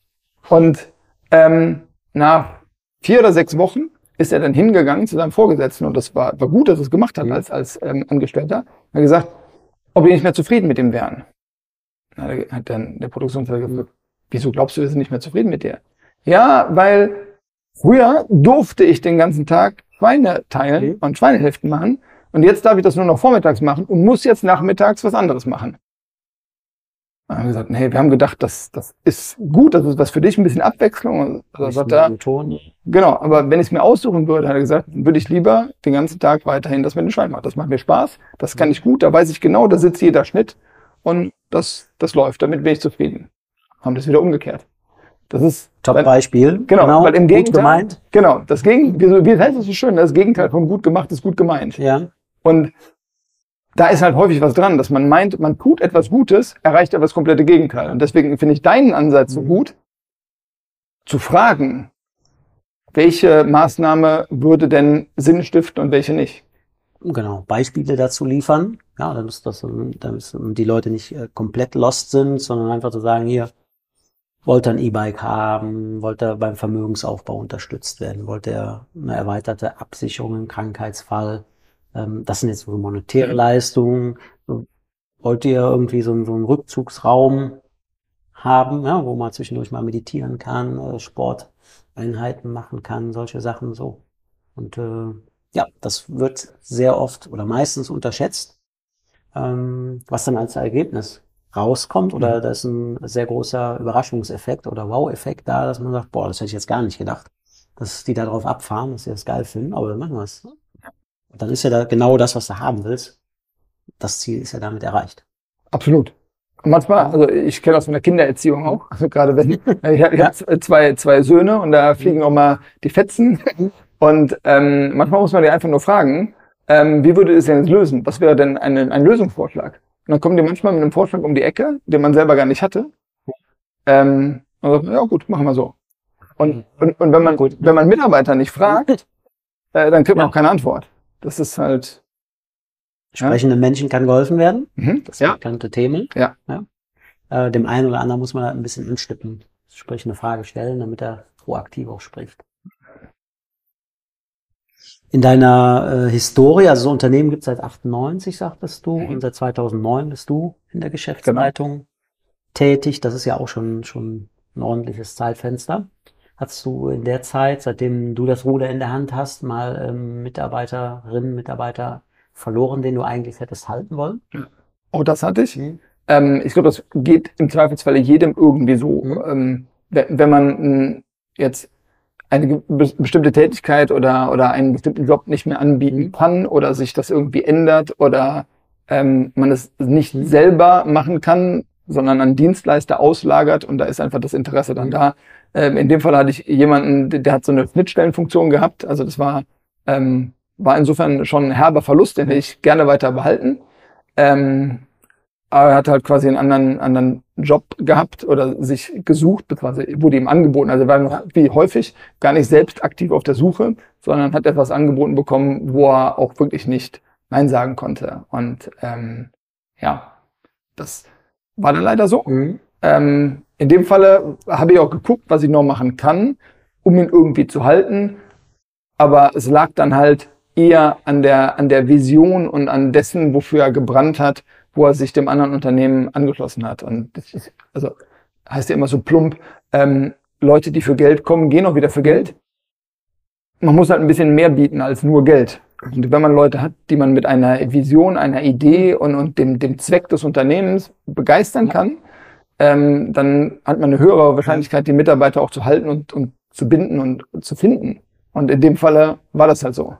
Und 0.49 0.91
ähm, 1.31 1.83
nach 2.13 2.49
vier 3.01 3.19
oder 3.19 3.31
sechs 3.31 3.57
Wochen 3.57 3.89
ist 4.17 4.33
er 4.33 4.39
dann 4.39 4.53
hingegangen 4.53 5.07
zu 5.07 5.15
seinem 5.15 5.31
Vorgesetzten 5.31 5.85
und 5.85 5.95
das 5.95 6.15
war, 6.15 6.39
war 6.39 6.47
gut, 6.49 6.67
dass 6.67 6.79
er 6.79 6.83
es 6.83 6.91
gemacht 6.91 7.17
hat 7.17 7.25
mhm. 7.25 7.33
als, 7.33 7.51
als 7.51 7.79
ähm, 7.81 8.05
Angestellter. 8.09 8.65
Er 8.91 8.97
hat 8.97 9.01
gesagt, 9.01 9.27
ob 9.97 10.05
wir 10.05 10.13
nicht 10.13 10.23
mehr 10.23 10.33
zufrieden 10.33 10.67
mit 10.67 10.77
ihm 10.77 10.93
wären. 10.93 11.25
Na, 12.15 12.27
da 12.27 12.55
hat 12.55 12.69
dann 12.69 12.99
der 12.99 13.07
Produktionsleiter 13.07 13.67
gefragt, 13.67 13.89
wieso 14.29 14.51
glaubst 14.51 14.77
du, 14.77 14.81
wir 14.81 14.89
sind 14.89 14.99
nicht 14.99 15.09
mehr 15.09 15.19
zufrieden 15.19 15.49
mit 15.49 15.63
dir? 15.63 15.79
Ja, 16.23 16.67
weil 16.69 17.15
früher 17.73 18.25
durfte 18.29 18.83
ich 18.83 19.01
den 19.01 19.17
ganzen 19.17 19.47
Tag 19.47 19.83
Schweine 19.97 20.45
teilen 20.49 20.89
mhm. 20.89 20.97
und 20.99 21.17
Schweinehälften 21.17 21.67
machen 21.67 21.99
und 22.31 22.43
jetzt 22.43 22.63
darf 22.63 22.77
ich 22.77 22.83
das 22.83 22.95
nur 22.95 23.05
noch 23.05 23.17
vormittags 23.17 23.61
machen 23.61 23.85
und 23.85 24.05
muss 24.05 24.23
jetzt 24.23 24.43
nachmittags 24.43 25.03
was 25.03 25.15
anderes 25.15 25.47
machen. 25.47 25.77
Dann 27.27 27.39
haben 27.39 27.43
wir 27.45 27.49
gesagt, 27.49 27.69
nee, 27.69 27.91
wir 27.91 27.99
haben 27.99 28.09
gedacht, 28.09 28.41
das, 28.41 28.71
das 28.71 28.95
ist 29.03 29.37
gut, 29.37 29.73
das 29.73 29.85
ist 29.85 29.97
was 29.97 30.11
für 30.11 30.21
dich, 30.21 30.37
ein 30.37 30.43
bisschen 30.43 30.61
Abwechslung. 30.61 31.43
Also 31.51 31.71
sagt 31.71 31.91
er, 31.91 32.09
genau, 32.85 33.19
aber 33.19 33.49
wenn 33.49 33.59
ich 33.59 33.67
es 33.67 33.71
mir 33.71 33.83
aussuchen 33.83 34.27
würde, 34.29 34.47
hat 34.47 34.55
er 34.55 34.61
gesagt, 34.61 34.85
würde 34.87 35.19
ich 35.19 35.27
lieber 35.27 35.69
den 35.83 35.91
ganzen 35.91 36.19
Tag 36.19 36.45
weiterhin 36.45 36.83
das 36.83 36.95
mit 36.95 37.03
dem 37.03 37.11
Schwein 37.11 37.31
machen. 37.31 37.43
Das 37.43 37.57
macht 37.57 37.67
mir 37.67 37.77
Spaß, 37.77 38.17
das 38.37 38.55
kann 38.55 38.71
ich 38.71 38.81
gut, 38.81 39.03
da 39.03 39.11
weiß 39.11 39.29
ich 39.29 39.41
genau, 39.41 39.67
da 39.67 39.77
sitzt 39.77 40.01
jeder 40.01 40.23
Schnitt 40.23 40.55
und 41.03 41.33
das, 41.49 41.89
das 41.97 42.15
läuft, 42.15 42.41
damit 42.41 42.63
bin 42.63 42.73
ich 42.73 42.81
zufrieden. 42.81 43.29
Haben 43.81 43.95
das 43.95 44.07
wieder 44.07 44.21
umgekehrt. 44.21 44.65
Das 45.29 45.41
ist 45.41 45.69
Top-Beispiel. 45.83 46.63
Genau, 46.67 47.03
weil 47.03 47.13
im 47.15 47.23
gut 47.23 47.29
Gegenteil, 47.29 47.61
gemeint. 47.61 48.01
Genau, 48.11 48.39
das 48.47 48.63
Gegen, 48.63 48.99
wie, 48.99 49.25
wie 49.25 49.37
heißt 49.37 49.57
das 49.57 49.65
so 49.65 49.73
schön? 49.73 49.97
Das 49.97 50.13
Gegenteil 50.13 50.49
von 50.49 50.69
gut 50.69 50.83
gemacht 50.83 51.11
ist 51.11 51.21
gut 51.21 51.35
gemeint. 51.35 51.77
Ja. 51.77 52.07
Und 52.43 52.71
da 53.77 53.87
ist 53.87 54.01
halt 54.01 54.15
häufig 54.15 54.41
was 54.41 54.55
dran, 54.55 54.77
dass 54.77 54.89
man 54.89 55.07
meint, 55.07 55.39
man 55.39 55.57
tut 55.57 55.81
etwas 55.81 56.09
Gutes, 56.09 56.55
erreicht 56.63 56.95
aber 56.95 57.03
das 57.03 57.13
komplette 57.13 57.45
Gegenteil. 57.45 57.91
Und 57.91 57.99
deswegen 57.99 58.37
finde 58.37 58.53
ich 58.53 58.61
deinen 58.61 58.93
Ansatz 58.93 59.33
so 59.33 59.41
Mhm. 59.41 59.47
gut, 59.47 59.75
zu 61.05 61.19
fragen, 61.19 61.91
welche 62.93 63.43
Maßnahme 63.43 64.25
würde 64.29 64.67
denn 64.67 65.07
Sinn 65.15 65.43
stiften 65.43 65.81
und 65.83 65.91
welche 65.91 66.13
nicht. 66.13 66.43
Genau, 67.01 67.43
Beispiele 67.47 67.95
dazu 67.95 68.25
liefern. 68.25 68.79
Ja, 68.97 69.13
dann 69.13 69.27
ist 69.27 69.45
das, 69.45 69.63
damit 69.99 70.33
die 70.57 70.63
Leute 70.63 70.89
nicht 70.89 71.15
äh, 71.15 71.29
komplett 71.33 71.75
lost 71.75 72.09
sind, 72.09 72.39
sondern 72.39 72.71
einfach 72.71 72.89
zu 72.89 72.99
sagen, 72.99 73.27
hier, 73.27 73.51
wollte 74.43 74.71
ein 74.71 74.79
E-Bike 74.79 75.21
haben, 75.21 76.01
wollte 76.01 76.35
beim 76.37 76.55
Vermögensaufbau 76.55 77.35
unterstützt 77.35 78.01
werden, 78.01 78.25
wollte 78.25 78.51
er 78.51 78.87
eine 78.95 79.15
erweiterte 79.15 79.79
Absicherung 79.79 80.35
im 80.35 80.47
Krankheitsfall. 80.47 81.43
Ähm, 81.97 82.25
das 82.25 82.41
sind 82.41 82.49
jetzt 82.49 82.61
so 82.61 82.77
monetäre 82.77 83.33
Leistungen. 83.33 84.19
Wollt 85.19 85.45
ihr 85.45 85.59
irgendwie 85.59 86.01
so, 86.01 86.11
einen- 86.11 86.25
so 86.25 86.33
einen 86.35 86.45
Rückzugsraum 86.45 87.59
haben, 88.33 88.85
ja, 88.85 89.03
wo 89.05 89.15
man 89.15 89.33
zwischendurch 89.33 89.71
mal 89.71 89.83
meditieren 89.83 90.37
kann, 90.39 90.79
äh, 90.79 90.99
Sporteinheiten 90.99 92.51
machen 92.53 92.83
kann, 92.83 93.13
solche 93.13 93.41
Sachen 93.41 93.73
so. 93.75 94.03
Und 94.55 94.77
äh, 94.77 95.13
ja, 95.55 95.67
das 95.81 96.09
wird 96.09 96.55
sehr 96.61 96.97
oft 96.99 97.27
oder 97.27 97.45
meistens 97.45 97.89
unterschätzt, 97.89 98.59
ähm, 99.35 100.03
was 100.07 100.25
dann 100.25 100.37
als 100.37 100.55
Ergebnis 100.55 101.23
rauskommt. 101.55 102.13
Oder 102.13 102.41
da 102.41 102.51
ist 102.51 102.63
ein 102.65 102.97
sehr 103.07 103.25
großer 103.27 103.79
Überraschungseffekt 103.79 104.67
oder 104.67 104.89
Wow-Effekt 104.89 105.47
da, 105.47 105.65
dass 105.65 105.79
man 105.79 105.93
sagt, 105.93 106.11
boah, 106.11 106.27
das 106.27 106.37
hätte 106.39 106.47
ich 106.47 106.53
jetzt 106.53 106.67
gar 106.67 106.81
nicht 106.83 106.97
gedacht, 106.97 107.27
dass 107.75 108.03
die 108.03 108.13
da 108.13 108.25
drauf 108.25 108.45
abfahren, 108.45 108.93
dass 108.93 109.05
sie 109.05 109.11
das 109.11 109.25
geil 109.25 109.45
finden, 109.45 109.73
aber 109.73 109.89
dann 109.89 109.99
machen 109.99 110.15
wir 110.15 110.23
es. 110.23 110.47
Dann 111.37 111.49
ist 111.49 111.63
ja 111.63 111.69
da 111.69 111.83
genau 111.85 112.17
das, 112.17 112.35
was 112.35 112.47
du 112.47 112.59
haben 112.59 112.83
willst. 112.83 113.19
Das 113.99 114.19
Ziel 114.19 114.41
ist 114.41 114.51
ja 114.53 114.59
damit 114.59 114.83
erreicht. 114.83 115.25
Absolut. 115.71 116.13
Und 116.63 116.71
manchmal, 116.71 117.05
also 117.07 117.29
ich 117.29 117.61
kenne 117.61 117.75
das 117.75 117.85
von 117.85 117.93
der 117.93 118.01
Kindererziehung 118.01 118.65
auch, 118.65 118.89
also 118.89 119.07
gerade 119.09 119.35
wenn, 119.35 119.51
ich 119.51 119.59
habe 120.03 120.15
ich 120.15 120.19
Ja. 120.19 120.27
hab 120.27 120.63
zwei, 120.63 120.93
zwei 120.95 121.21
Söhne 121.21 121.59
und 121.61 121.71
da 121.71 121.93
fliegen 121.95 122.23
auch 122.23 122.31
mal 122.31 122.59
die 122.83 122.89
Fetzen 122.89 123.39
und 123.99 124.37
ähm, 124.43 124.95
manchmal 124.97 125.21
muss 125.21 125.33
man 125.33 125.43
die 125.43 125.49
einfach 125.49 125.69
nur 125.69 125.79
fragen, 125.79 126.33
ähm, 126.67 127.03
wie 127.03 127.15
würde 127.15 127.33
es 127.35 127.45
denn 127.45 127.59
jetzt 127.59 127.69
lösen? 127.69 128.05
Was 128.05 128.19
wäre 128.19 128.35
denn 128.35 128.57
ein, 128.57 128.91
ein 128.91 129.03
Lösungsvorschlag? 129.05 129.79
Und 130.07 130.11
dann 130.11 130.19
kommen 130.19 130.35
die 130.35 130.43
manchmal 130.43 130.73
mit 130.73 130.81
einem 130.81 130.91
Vorschlag 130.91 131.21
um 131.21 131.35
die 131.35 131.41
Ecke, 131.43 131.79
den 131.85 132.01
man 132.01 132.13
selber 132.13 132.35
gar 132.35 132.45
nicht 132.45 132.61
hatte. 132.61 132.91
Ähm, 133.85 134.41
und 134.61 134.71
sagt, 134.71 134.85
ja 134.85 134.99
gut, 135.01 135.29
machen 135.29 135.45
wir 135.45 135.53
so. 135.53 135.75
Und, 136.37 136.65
und, 136.79 136.99
und 136.99 137.11
wenn 137.13 137.23
man 137.23 137.37
wenn 137.39 137.75
man 137.75 137.87
Mitarbeiter 137.87 138.35
nicht 138.35 138.51
fragt, 138.51 139.07
äh, 139.73 139.89
dann 139.91 140.03
kriegt 140.03 140.17
man 140.17 140.25
Ja. 140.25 140.29
auch 140.29 140.33
keine 140.33 140.49
Antwort. 140.49 140.87
Das 141.21 141.39
ist 141.39 141.57
halt, 141.57 142.03
Ja. 143.13 143.27
Sprechenden 143.27 143.59
Menschen 143.59 143.89
kann 143.89 144.05
geholfen 144.05 144.37
werden. 144.37 144.69
mhm, 144.75 145.03
das 145.05 145.17
Das 145.19 145.33
bekannte 145.33 145.69
Themen. 145.71 146.07
Ja. 146.15 146.35
Äh, 147.29 147.51
dem 147.51 147.65
einen 147.65 147.87
oder 147.87 147.99
anderen 147.99 148.19
muss 148.19 148.33
man 148.33 148.43
da 148.43 148.51
ein 148.51 148.61
bisschen 148.61 148.89
anstippen, 148.89 149.43
sprich 149.69 150.05
eine 150.05 150.15
Frage 150.15 150.43
stellen, 150.45 150.79
damit 150.79 151.01
er 151.01 151.25
proaktiv 151.37 151.87
auch 151.89 151.99
spricht. 152.01 152.43
In 155.09 155.21
deiner 155.21 156.05
äh, 156.07 156.09
Historie, 156.11 156.67
also 156.67 156.83
so 156.83 156.91
Unternehmen 156.91 157.29
gibt 157.29 157.41
es 157.41 157.45
seit 157.45 157.61
98, 157.61 158.37
sagtest 158.37 158.85
du, 158.85 158.99
Mhm. 158.99 159.09
und 159.09 159.21
seit 159.21 159.35
2009 159.35 160.09
bist 160.09 160.29
du 160.29 160.55
in 160.71 160.81
der 160.81 160.89
Geschäftsleitung 160.89 161.87
tätig. 162.53 162.99
Das 163.01 163.13
ist 163.13 163.25
ja 163.25 163.37
auch 163.39 163.47
schon, 163.47 163.83
schon 163.83 164.29
ein 164.55 164.61
ordentliches 164.61 165.15
Zeitfenster. 165.15 165.87
Hast 166.37 166.63
du 166.65 166.89
in 166.89 167.03
der 167.03 167.21
Zeit, 167.23 167.63
seitdem 167.63 168.13
du 168.15 168.25
das 168.25 168.45
Ruder 168.45 168.69
in 168.69 168.79
der 168.79 168.91
Hand 168.91 169.13
hast, 169.13 169.41
mal 169.43 169.87
ähm, 169.89 170.21
Mitarbeiterinnen, 170.23 171.33
Mitarbeiter 171.35 172.03
verloren, 172.33 172.81
den 172.83 172.95
du 172.95 173.01
eigentlich 173.01 173.39
hättest 173.39 173.67
halten 173.67 173.97
wollen? 173.97 174.21
Oh, 174.91 175.03
das 175.03 175.23
hatte 175.23 175.41
ich. 175.43 175.55
Mhm. 175.57 175.79
Ähm, 176.07 176.41
ich 176.45 176.53
glaube, 176.53 176.67
das 176.69 176.83
geht 176.93 177.31
im 177.37 177.49
Zweifelsfalle 177.49 177.97
jedem 177.99 178.33
irgendwie 178.37 178.75
so. 178.75 179.03
Mhm. 179.03 179.23
Ähm, 179.25 179.67
wenn, 179.89 180.19
wenn 180.19 180.29
man 180.29 180.45
mh, 180.93 181.01
jetzt 181.37 181.69
eine 182.29 182.61
bestimmte 182.67 183.31
Tätigkeit 183.31 183.91
oder, 183.91 184.31
oder 184.31 184.51
einen 184.51 184.73
bestimmten 184.73 185.05
Job 185.07 185.27
nicht 185.27 185.45
mehr 185.45 185.59
anbieten 185.61 185.97
Mhm. 186.07 186.11
kann 186.11 186.45
oder 186.45 186.73
sich 186.73 186.93
das 186.93 187.09
irgendwie 187.09 187.43
ändert 187.43 187.99
oder 187.99 188.45
ähm, 188.89 189.31
man 189.35 189.51
es 189.51 189.71
nicht 189.79 190.13
Mhm. 190.15 190.25
selber 190.25 190.85
machen 190.85 191.21
kann, 191.21 191.65
sondern 191.87 192.21
an 192.21 192.35
Dienstleister 192.35 192.99
auslagert 192.99 193.63
und 193.65 193.77
da 193.77 193.85
ist 193.85 194.01
einfach 194.01 194.19
das 194.19 194.33
Interesse 194.33 194.75
dann 194.75 194.87
Mhm. 194.87 194.91
da. 194.91 195.15
Ähm, 195.53 195.77
in 195.77 195.89
dem 195.89 196.01
Fall 196.01 196.15
hatte 196.15 196.29
ich 196.29 196.45
jemanden, 196.45 197.09
der, 197.09 197.19
der 197.19 197.33
hat 197.33 197.45
so 197.45 197.51
eine 197.51 197.67
Schnittstellenfunktion 197.67 198.49
gehabt. 198.49 198.85
Also 198.85 199.03
das 199.03 199.19
war, 199.19 199.43
ähm, 199.85 200.33
war 200.57 200.77
insofern 200.77 201.25
schon 201.25 201.45
ein 201.45 201.51
herber 201.51 201.81
Verlust, 201.81 202.17
den 202.17 202.27
hätte 202.27 202.39
ich 202.39 202.61
gerne 202.61 202.87
weiter 202.87 203.11
behalten. 203.11 203.59
Ähm, 204.15 204.79
aber 205.49 205.69
er 205.69 205.75
hat 205.75 205.87
halt 205.87 206.03
quasi 206.03 206.27
einen 206.27 206.37
anderen, 206.37 206.79
anderen 206.79 207.23
Job 207.37 207.63
gehabt 207.77 208.25
oder 208.25 208.61
sich 208.61 208.91
gesucht, 209.05 209.47
beziehungsweise 209.47 210.01
wurde 210.01 210.17
ihm 210.17 210.27
angeboten. 210.27 210.69
Also 210.69 210.83
er 210.83 210.87
war 210.87 211.23
wie 211.33 211.49
häufig 211.49 211.95
gar 212.19 212.33
nicht 212.33 212.47
selbst 212.47 212.83
aktiv 212.83 213.11
auf 213.11 213.23
der 213.23 213.35
Suche, 213.35 213.75
sondern 214.01 214.33
hat 214.33 214.45
etwas 214.45 214.71
angeboten 214.71 215.15
bekommen, 215.15 215.73
wo 215.73 215.89
er 215.89 216.19
auch 216.19 216.37
wirklich 216.39 216.67
nicht 216.67 217.01
Nein 217.29 217.47
sagen 217.49 217.75
konnte. 217.75 218.25
Und 218.29 218.71
ähm, 218.81 219.29
ja, 219.79 220.13
das 220.75 221.05
war 221.55 221.73
dann 221.73 221.83
leider 221.83 222.07
so. 222.07 222.23
Mhm. 222.25 222.59
Ähm, 222.81 223.43
in 223.57 223.69
dem 223.69 223.85
Falle 223.85 224.37
habe 224.47 224.73
ich 224.73 224.79
auch 224.79 224.89
geguckt, 224.89 225.23
was 225.27 225.43
ich 225.43 225.49
noch 225.49 225.63
machen 225.63 225.97
kann, 225.97 226.37
um 226.83 226.97
ihn 226.97 227.09
irgendwie 227.11 227.47
zu 227.47 227.63
halten. 227.63 228.17
Aber 228.97 229.31
es 229.35 229.47
lag 229.49 229.71
dann 229.75 229.95
halt 229.95 230.29
eher 230.55 230.97
an 231.05 231.21
der, 231.21 231.59
an 231.59 231.69
der 231.69 231.87
Vision 231.87 232.47
und 232.47 232.67
an 232.67 232.91
dessen, 232.91 233.33
wofür 233.33 233.63
er 233.63 233.71
gebrannt 233.71 234.19
hat, 234.19 234.43
wo 234.73 234.85
er 234.85 234.93
sich 234.93 235.13
dem 235.13 235.27
anderen 235.27 235.53
Unternehmen 235.53 236.13
angeschlossen 236.13 236.67
hat. 236.67 236.83
Und 236.83 237.15
das 237.17 237.33
ist, 237.33 237.53
also 237.73 237.91
heißt 238.49 238.69
ja 238.69 238.75
immer 238.75 238.87
so 238.87 238.99
plump, 238.99 239.37
ähm, 239.71 240.13
Leute, 240.39 240.71
die 240.71 240.81
für 240.81 240.95
Geld 240.95 241.23
kommen, 241.23 241.49
gehen 241.49 241.65
auch 241.65 241.75
wieder 241.75 241.89
für 241.89 242.01
Geld. 242.01 242.35
Man 243.59 243.75
muss 243.75 243.89
halt 243.89 244.01
ein 244.01 244.07
bisschen 244.07 244.35
mehr 244.35 244.49
bieten 244.49 244.81
als 244.81 245.03
nur 245.03 245.23
Geld. 245.23 245.61
Und 245.81 246.11
wenn 246.11 246.21
man 246.21 246.33
Leute 246.33 246.61
hat, 246.61 246.73
die 246.89 246.95
man 246.95 247.13
mit 247.13 247.25
einer 247.25 247.71
Vision, 247.71 248.17
einer 248.17 248.43
Idee 248.43 248.95
und, 248.95 249.15
und 249.15 249.37
dem, 249.37 249.59
dem 249.59 249.77
Zweck 249.77 250.09
des 250.09 250.23
Unternehmens 250.23 250.91
begeistern 251.05 251.69
kann, 251.69 251.97
ähm, 252.59 253.13
dann 253.13 253.59
hat 253.65 253.79
man 253.79 253.93
eine 253.93 253.99
höhere 253.99 254.35
Wahrscheinlichkeit, 254.35 254.87
die 254.87 254.93
Mitarbeiter 254.93 255.41
auch 255.41 255.51
zu 255.51 255.65
halten 255.65 255.89
und, 255.89 256.13
und 256.13 256.33
zu 256.51 256.67
binden 256.67 256.99
und 256.99 257.45
zu 257.45 257.55
finden. 257.55 258.01
Und 258.33 258.51
in 258.51 258.61
dem 258.61 258.77
Falle 258.77 259.19
war 259.33 259.47
das 259.47 259.63
halt 259.63 259.75
so. 259.75 259.95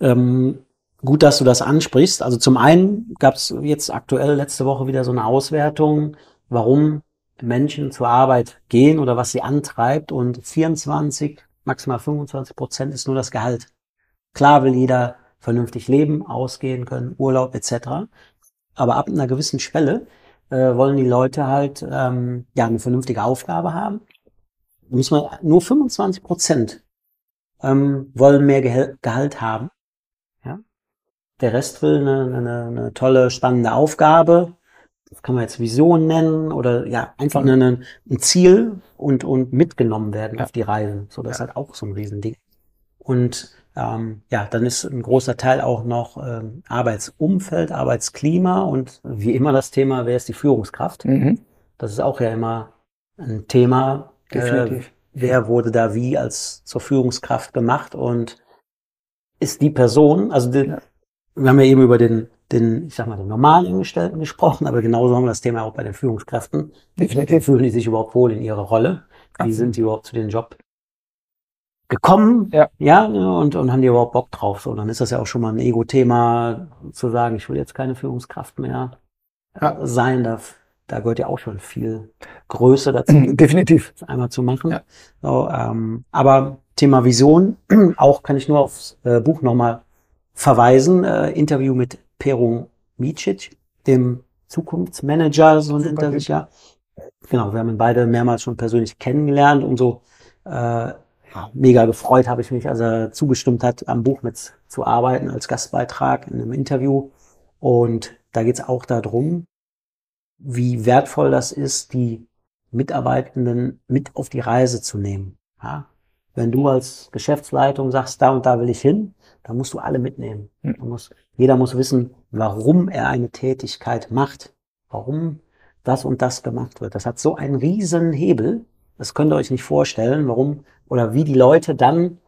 Ähm, 0.00 0.58
gut, 1.04 1.22
dass 1.22 1.38
du 1.38 1.44
das 1.44 1.62
ansprichst. 1.62 2.22
Also 2.22 2.38
zum 2.38 2.56
einen 2.56 3.14
gab 3.18 3.34
es 3.34 3.54
jetzt 3.62 3.92
aktuell 3.92 4.34
letzte 4.34 4.64
Woche 4.64 4.86
wieder 4.86 5.04
so 5.04 5.10
eine 5.10 5.24
Auswertung, 5.24 6.16
warum 6.48 7.02
Menschen 7.40 7.92
zur 7.92 8.08
Arbeit 8.08 8.60
gehen 8.68 8.98
oder 8.98 9.16
was 9.16 9.32
sie 9.32 9.42
antreibt. 9.42 10.12
Und 10.12 10.44
24, 10.46 11.40
maximal 11.64 11.98
25 11.98 12.56
Prozent 12.56 12.94
ist 12.94 13.06
nur 13.06 13.16
das 13.16 13.30
Gehalt. 13.30 13.66
Klar 14.34 14.64
will 14.64 14.74
jeder 14.74 15.16
vernünftig 15.40 15.88
leben, 15.88 16.26
ausgehen 16.26 16.84
können, 16.84 17.14
Urlaub 17.18 17.54
etc. 17.54 18.08
Aber 18.74 18.96
ab 18.96 19.08
einer 19.08 19.26
gewissen 19.26 19.60
Schwelle 19.60 20.06
äh, 20.50 20.76
wollen 20.76 20.96
die 20.96 21.06
Leute 21.06 21.46
halt 21.46 21.86
ähm, 21.88 22.46
ja 22.54 22.66
eine 22.66 22.78
vernünftige 22.78 23.22
Aufgabe 23.22 23.74
haben. 23.74 24.00
Muss 24.88 25.10
man 25.10 25.24
nur 25.42 25.60
25 25.60 26.22
Prozent 26.22 26.82
ähm, 27.62 28.10
wollen 28.14 28.46
mehr 28.46 28.62
Gehal 28.62 28.96
Gehalt 29.02 29.40
haben. 29.40 29.70
Ja? 30.44 30.60
Der 31.40 31.52
Rest 31.52 31.82
will 31.82 32.00
eine, 32.00 32.36
eine, 32.36 32.64
eine 32.66 32.94
tolle, 32.94 33.30
spannende 33.30 33.72
Aufgabe. 33.72 34.54
Das 35.10 35.22
kann 35.22 35.34
man 35.34 35.42
jetzt 35.42 35.58
Vision 35.58 36.06
nennen 36.06 36.52
oder 36.52 36.86
ja, 36.86 37.14
einfach 37.16 37.40
eine, 37.40 37.80
ein 38.10 38.18
Ziel 38.18 38.80
und, 38.96 39.24
und 39.24 39.52
mitgenommen 39.52 40.12
werden 40.12 40.38
Ja. 40.38 40.44
auf 40.44 40.52
die 40.52 40.62
Reise. 40.62 41.06
So, 41.08 41.22
das 41.22 41.36
ist 41.36 41.40
halt 41.40 41.56
auch 41.56 41.74
so 41.74 41.86
ein 41.86 41.92
Riesending. 41.92 42.36
Und 42.98 43.57
ähm, 43.78 44.22
ja, 44.30 44.46
dann 44.50 44.66
ist 44.66 44.84
ein 44.84 45.02
großer 45.02 45.36
Teil 45.36 45.60
auch 45.60 45.84
noch 45.84 46.16
ähm, 46.16 46.62
Arbeitsumfeld, 46.68 47.70
Arbeitsklima 47.72 48.62
und 48.62 49.00
wie 49.04 49.34
immer 49.34 49.52
das 49.52 49.70
Thema, 49.70 50.04
wer 50.06 50.16
ist 50.16 50.28
die 50.28 50.32
Führungskraft? 50.34 51.04
Mhm. 51.04 51.40
Das 51.78 51.92
ist 51.92 52.00
auch 52.00 52.20
ja 52.20 52.30
immer 52.30 52.72
ein 53.16 53.46
Thema. 53.46 54.12
Äh, 54.30 54.40
Definitiv. 54.40 54.92
wer 55.12 55.46
wurde 55.46 55.70
da 55.70 55.94
wie 55.94 56.18
als 56.18 56.64
zur 56.64 56.80
Führungskraft 56.80 57.54
gemacht 57.54 57.94
und 57.94 58.36
ist 59.40 59.60
die 59.62 59.70
Person, 59.70 60.32
also 60.32 60.50
die, 60.50 60.66
Ja. 60.68 60.78
wir 61.36 61.48
haben 61.48 61.60
ja 61.60 61.66
eben 61.66 61.82
über 61.82 61.98
den, 61.98 62.28
den, 62.50 62.88
ich 62.88 62.96
sag 62.96 63.06
mal, 63.06 63.16
den 63.16 63.28
normalen 63.28 63.66
Angestellten 63.66 64.18
gesprochen, 64.18 64.66
aber 64.66 64.82
genauso 64.82 65.14
haben 65.14 65.22
wir 65.24 65.28
das 65.28 65.40
Thema 65.40 65.62
auch 65.62 65.74
bei 65.74 65.84
den 65.84 65.94
Führungskräften. 65.94 66.72
Definitiv. 66.98 67.44
Fühlen 67.44 67.62
die 67.62 67.70
sich 67.70 67.86
überhaupt 67.86 68.14
wohl 68.14 68.32
in 68.32 68.42
ihrer 68.42 68.62
Rolle? 68.62 69.04
Wie 69.40 69.52
sind 69.52 69.76
die 69.76 69.82
überhaupt 69.82 70.06
zu 70.06 70.14
dem 70.16 70.28
Job 70.28 70.56
gekommen? 71.88 72.50
Ja. 72.52 72.68
Ja, 72.78 73.04
und, 73.04 73.54
und 73.54 73.72
haben 73.72 73.82
die 73.82 73.88
überhaupt 73.88 74.12
Bock 74.12 74.30
drauf? 74.30 74.60
So, 74.60 74.74
dann 74.74 74.88
ist 74.88 75.00
das 75.00 75.10
ja 75.10 75.18
auch 75.18 75.26
schon 75.26 75.40
mal 75.40 75.52
ein 75.52 75.58
Ego-Thema, 75.58 76.68
zu 76.92 77.10
sagen, 77.10 77.36
ich 77.36 77.48
will 77.48 77.56
jetzt 77.56 77.74
keine 77.74 77.94
Führungskraft 77.94 78.58
mehr 78.58 78.98
Ja. 79.60 79.76
sein, 79.86 80.24
da 80.24 80.38
da 80.88 81.00
gehört 81.00 81.18
ja 81.18 81.26
auch 81.26 81.38
schon 81.38 81.58
viel 81.58 82.10
Größe 82.48 82.92
dazu. 82.92 83.12
Definitiv. 83.12 83.92
Das 83.98 84.08
einmal 84.08 84.30
zu 84.30 84.42
machen. 84.42 84.70
Ja. 84.70 84.80
So, 85.22 85.48
ähm, 85.50 86.04
aber 86.10 86.58
Thema 86.76 87.04
Vision, 87.04 87.56
auch 87.96 88.22
kann 88.22 88.36
ich 88.36 88.48
nur 88.48 88.58
aufs 88.58 88.98
äh, 89.04 89.20
Buch 89.20 89.42
nochmal 89.42 89.82
verweisen. 90.32 91.04
Äh, 91.04 91.30
Interview 91.32 91.74
mit 91.74 91.98
Pero 92.18 92.70
Micic, 92.96 93.56
dem 93.86 94.24
Zukunftsmanager, 94.46 95.60
so 95.60 95.78
nennt 95.78 96.02
er 96.02 96.10
sich 96.10 96.28
ja. 96.28 96.48
Genau, 97.28 97.52
wir 97.52 97.60
haben 97.60 97.68
ihn 97.68 97.78
beide 97.78 98.06
mehrmals 98.06 98.42
schon 98.42 98.56
persönlich 98.56 98.98
kennengelernt 98.98 99.62
und 99.62 99.76
so 99.76 100.00
äh, 100.44 100.92
ja, 101.38 101.50
mega 101.54 101.86
gefreut 101.86 102.26
habe 102.26 102.40
ich 102.40 102.50
mich, 102.50 102.68
als 102.68 102.80
er 102.80 103.12
zugestimmt 103.12 103.62
hat, 103.62 103.88
am 103.88 104.02
Buch 104.02 104.22
mit 104.22 104.54
zu 104.66 104.84
arbeiten 104.84 105.30
als 105.30 105.46
Gastbeitrag 105.46 106.26
in 106.26 106.34
einem 106.34 106.52
Interview. 106.52 107.10
Und 107.60 108.16
da 108.32 108.42
geht 108.42 108.58
es 108.58 108.68
auch 108.68 108.84
darum, 108.84 109.44
wie 110.38 110.84
wertvoll 110.84 111.30
das 111.30 111.52
ist, 111.52 111.92
die 111.92 112.26
Mitarbeitenden 112.70 113.80
mit 113.86 114.14
auf 114.16 114.28
die 114.28 114.40
Reise 114.40 114.82
zu 114.82 114.98
nehmen. 114.98 115.36
Ja? 115.62 115.86
Wenn 116.34 116.52
du 116.52 116.68
als 116.68 117.08
Geschäftsleitung 117.12 117.90
sagst, 117.90 118.20
da 118.20 118.30
und 118.30 118.46
da 118.46 118.60
will 118.60 118.68
ich 118.68 118.80
hin, 118.80 119.14
dann 119.42 119.56
musst 119.56 119.74
du 119.74 119.78
alle 119.78 119.98
mitnehmen. 119.98 120.50
Hm. 120.62 120.74
Du 120.78 120.86
musst, 120.86 121.14
jeder 121.36 121.56
muss 121.56 121.76
wissen, 121.76 122.14
warum 122.30 122.88
er 122.88 123.08
eine 123.08 123.30
Tätigkeit 123.30 124.10
macht, 124.10 124.54
warum 124.88 125.40
das 125.84 126.04
und 126.04 126.20
das 126.20 126.42
gemacht 126.42 126.80
wird. 126.80 126.94
Das 126.94 127.06
hat 127.06 127.18
so 127.18 127.36
einen 127.36 127.54
riesen 127.54 128.12
Hebel. 128.12 128.64
Das 128.98 129.14
könnt 129.14 129.32
ihr 129.32 129.36
euch 129.36 129.50
nicht 129.50 129.62
vorstellen, 129.62 130.28
warum 130.28 130.64
oder 130.88 131.12
wie 131.14 131.24
die 131.24 131.34
Leute 131.34 131.74
dann 131.74 132.18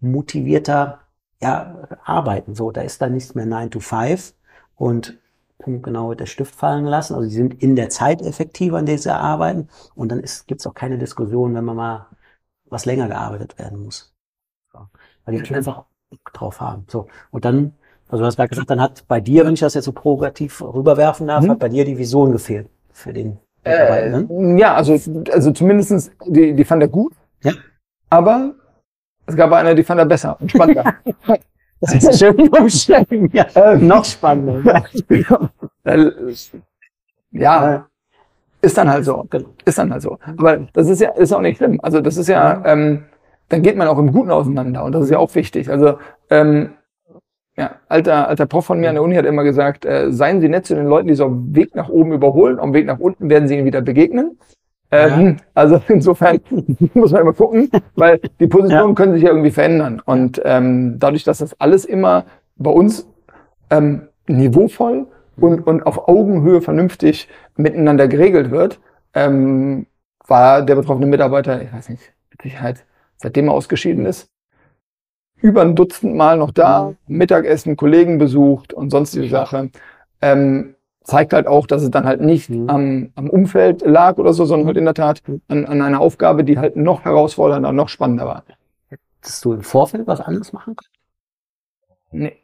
motivierter 0.00 1.00
ja, 1.40 1.88
arbeiten. 2.04 2.54
So, 2.54 2.70
da 2.70 2.82
ist 2.82 3.00
dann 3.00 3.14
nichts 3.14 3.34
mehr 3.34 3.46
9 3.46 3.70
to 3.70 3.80
5 3.80 4.34
und 4.76 5.18
punktgenau 5.58 6.14
der 6.14 6.26
Stift 6.26 6.54
fallen 6.54 6.84
lassen. 6.84 7.14
Also 7.14 7.28
sie 7.28 7.36
sind 7.36 7.62
in 7.62 7.76
der 7.76 7.90
Zeit 7.90 8.22
effektiver, 8.22 8.78
in 8.78 8.86
der 8.86 8.98
sie 8.98 9.14
arbeiten. 9.14 9.68
Und 9.94 10.12
dann 10.12 10.22
gibt 10.46 10.60
es 10.60 10.66
auch 10.66 10.74
keine 10.74 10.98
Diskussion, 10.98 11.54
wenn 11.54 11.64
man 11.64 11.76
mal 11.76 12.06
was 12.66 12.84
länger 12.84 13.08
gearbeitet 13.08 13.58
werden 13.58 13.82
muss. 13.82 14.14
So. 14.72 14.80
Weil 15.24 15.32
die 15.32 15.38
Menschen 15.38 15.56
einfach 15.56 15.84
Bock 16.10 16.32
drauf 16.32 16.60
haben. 16.60 16.84
So. 16.88 17.08
Und 17.30 17.44
dann, 17.44 17.74
also 18.08 18.22
du 18.22 18.26
hast 18.26 18.36
gerade 18.36 18.48
gesagt, 18.48 18.70
dann 18.70 18.80
hat 18.80 19.06
bei 19.08 19.20
dir, 19.20 19.44
wenn 19.44 19.54
ich 19.54 19.60
das 19.60 19.74
jetzt 19.74 19.86
so 19.86 19.92
provokativ 19.92 20.60
rüberwerfen 20.62 21.26
darf, 21.26 21.44
Mhm. 21.44 21.50
hat 21.50 21.58
bei 21.58 21.68
dir 21.68 21.84
die 21.84 21.98
Vision 21.98 22.32
gefehlt 22.32 22.68
für 22.92 23.12
den 23.12 23.38
Äh, 23.68 24.08
Mitarbeitenden. 24.10 24.58
ja, 24.58 24.74
also, 24.74 24.98
also 25.32 25.50
zumindestens 25.52 26.10
die, 26.26 26.54
die 26.54 26.64
fand 26.64 26.82
er 26.82 26.88
gut. 26.88 27.12
Ja. 27.42 27.52
Aber 28.10 28.54
es 29.26 29.36
gab 29.36 29.52
eine, 29.52 29.74
die 29.74 29.84
fand 29.84 30.00
er 30.00 30.06
besser 30.06 30.36
und 30.40 30.50
spannender. 30.50 30.94
Das 31.80 31.94
ist 31.94 32.18
schön 32.18 32.36
umschreiben. 32.48 33.30
Ja, 33.32 33.46
Ähm, 33.54 33.86
noch 33.86 34.04
spannender. 34.04 34.84
Ja, 37.30 37.86
ist 38.60 38.76
dann 38.76 38.90
halt 38.90 39.04
so. 39.04 39.24
Genau. 39.30 39.50
Ist 39.64 39.78
dann 39.78 39.92
halt 39.92 40.02
so. 40.02 40.18
Aber 40.38 40.56
das 40.72 40.88
ist 40.88 41.00
ja 41.00 41.10
ist 41.10 41.32
auch 41.32 41.40
nicht 41.40 41.58
schlimm. 41.58 41.78
Also 41.82 42.00
das 42.00 42.16
ist 42.16 42.28
ja, 42.28 42.62
ähm, 42.64 43.04
dann 43.48 43.62
geht 43.62 43.76
man 43.76 43.86
auch 43.86 43.98
im 43.98 44.12
Guten 44.12 44.30
auseinander 44.30 44.82
und 44.84 44.92
das 44.92 45.04
ist 45.04 45.10
ja 45.10 45.18
auch 45.18 45.32
wichtig. 45.34 45.70
Also 45.70 45.98
ähm, 46.30 46.70
ja, 47.58 47.72
alter 47.88 48.28
alter 48.28 48.46
Prof 48.46 48.64
von 48.66 48.78
mir 48.80 48.88
an 48.88 48.94
der 48.94 49.02
Uni 49.02 49.16
hat 49.16 49.24
immer 49.26 49.42
gesagt, 49.42 49.84
äh, 49.84 50.12
seien 50.12 50.40
Sie 50.40 50.48
nett 50.48 50.64
zu 50.66 50.74
den 50.74 50.86
Leuten, 50.86 51.08
die 51.08 51.14
so 51.14 51.24
auf 51.24 51.32
dem 51.32 51.54
Weg 51.56 51.74
nach 51.74 51.88
oben 51.88 52.12
überholen, 52.12 52.58
auf 52.58 52.66
dem 52.66 52.74
Weg 52.74 52.86
nach 52.86 53.00
unten 53.00 53.28
werden 53.28 53.48
Sie 53.48 53.56
ihnen 53.56 53.66
wieder 53.66 53.80
begegnen. 53.82 54.38
Ähm, 54.90 55.36
Also 55.54 55.82
insofern 55.88 56.40
muss 56.94 57.12
man 57.12 57.22
immer 57.22 57.32
gucken, 57.34 57.68
weil 57.96 58.20
die 58.40 58.46
Positionen 58.46 58.90
Ja. 58.90 58.94
können 58.94 59.12
sich 59.14 59.22
ja 59.22 59.30
irgendwie 59.30 59.50
verändern. 59.50 60.00
Und 60.04 60.40
ähm, 60.44 60.98
dadurch, 60.98 61.24
dass 61.24 61.38
das 61.38 61.60
alles 61.60 61.84
immer 61.84 62.24
bei 62.56 62.70
uns 62.70 63.06
ähm, 63.70 64.08
niveauvoll 64.28 65.06
und, 65.40 65.66
und 65.66 65.82
auf 65.84 66.08
Augenhöhe 66.08 66.60
vernünftig 66.62 67.28
miteinander 67.56 68.08
geregelt 68.08 68.50
wird, 68.50 68.80
ähm, 69.14 69.86
war 70.26 70.62
der 70.62 70.74
betroffene 70.76 71.06
Mitarbeiter, 71.06 71.60
ich 71.62 71.72
weiß 71.72 71.88
nicht, 71.88 72.12
Sicherheit, 72.42 72.84
seitdem 73.16 73.48
er 73.48 73.54
ausgeschieden 73.54 74.06
ist, 74.06 74.28
über 75.40 75.62
ein 75.62 75.74
Dutzend 75.76 76.14
Mal 76.16 76.36
noch 76.36 76.50
da, 76.50 76.94
Mittagessen, 77.06 77.76
Kollegen 77.76 78.18
besucht 78.18 78.72
und 78.72 78.90
sonstige 78.90 79.28
Sache. 79.28 79.70
Ähm, 80.20 80.74
zeigt 81.04 81.32
halt 81.32 81.46
auch, 81.46 81.66
dass 81.66 81.82
es 81.82 81.90
dann 81.90 82.04
halt 82.04 82.20
nicht 82.20 82.50
Mhm. 82.50 82.68
am, 82.68 83.08
am 83.14 83.30
Umfeld 83.30 83.82
lag 83.86 84.18
oder 84.18 84.32
so, 84.34 84.44
sondern 84.44 84.66
halt 84.66 84.76
in 84.76 84.84
der 84.84 84.94
Tat 84.94 85.22
an, 85.48 85.64
an 85.64 85.80
einer 85.80 86.00
Aufgabe, 86.00 86.44
die 86.44 86.58
halt 86.58 86.76
noch 86.76 87.04
herausfordernder 87.04 87.72
noch 87.72 87.88
spannender 87.88 88.26
war. 88.26 88.42
Hättest 88.88 89.44
du 89.44 89.54
im 89.54 89.62
Vorfeld 89.62 90.06
was 90.06 90.20
anderes 90.20 90.52
machen 90.52 90.76
können? 90.76 92.22
Nee. 92.24 92.36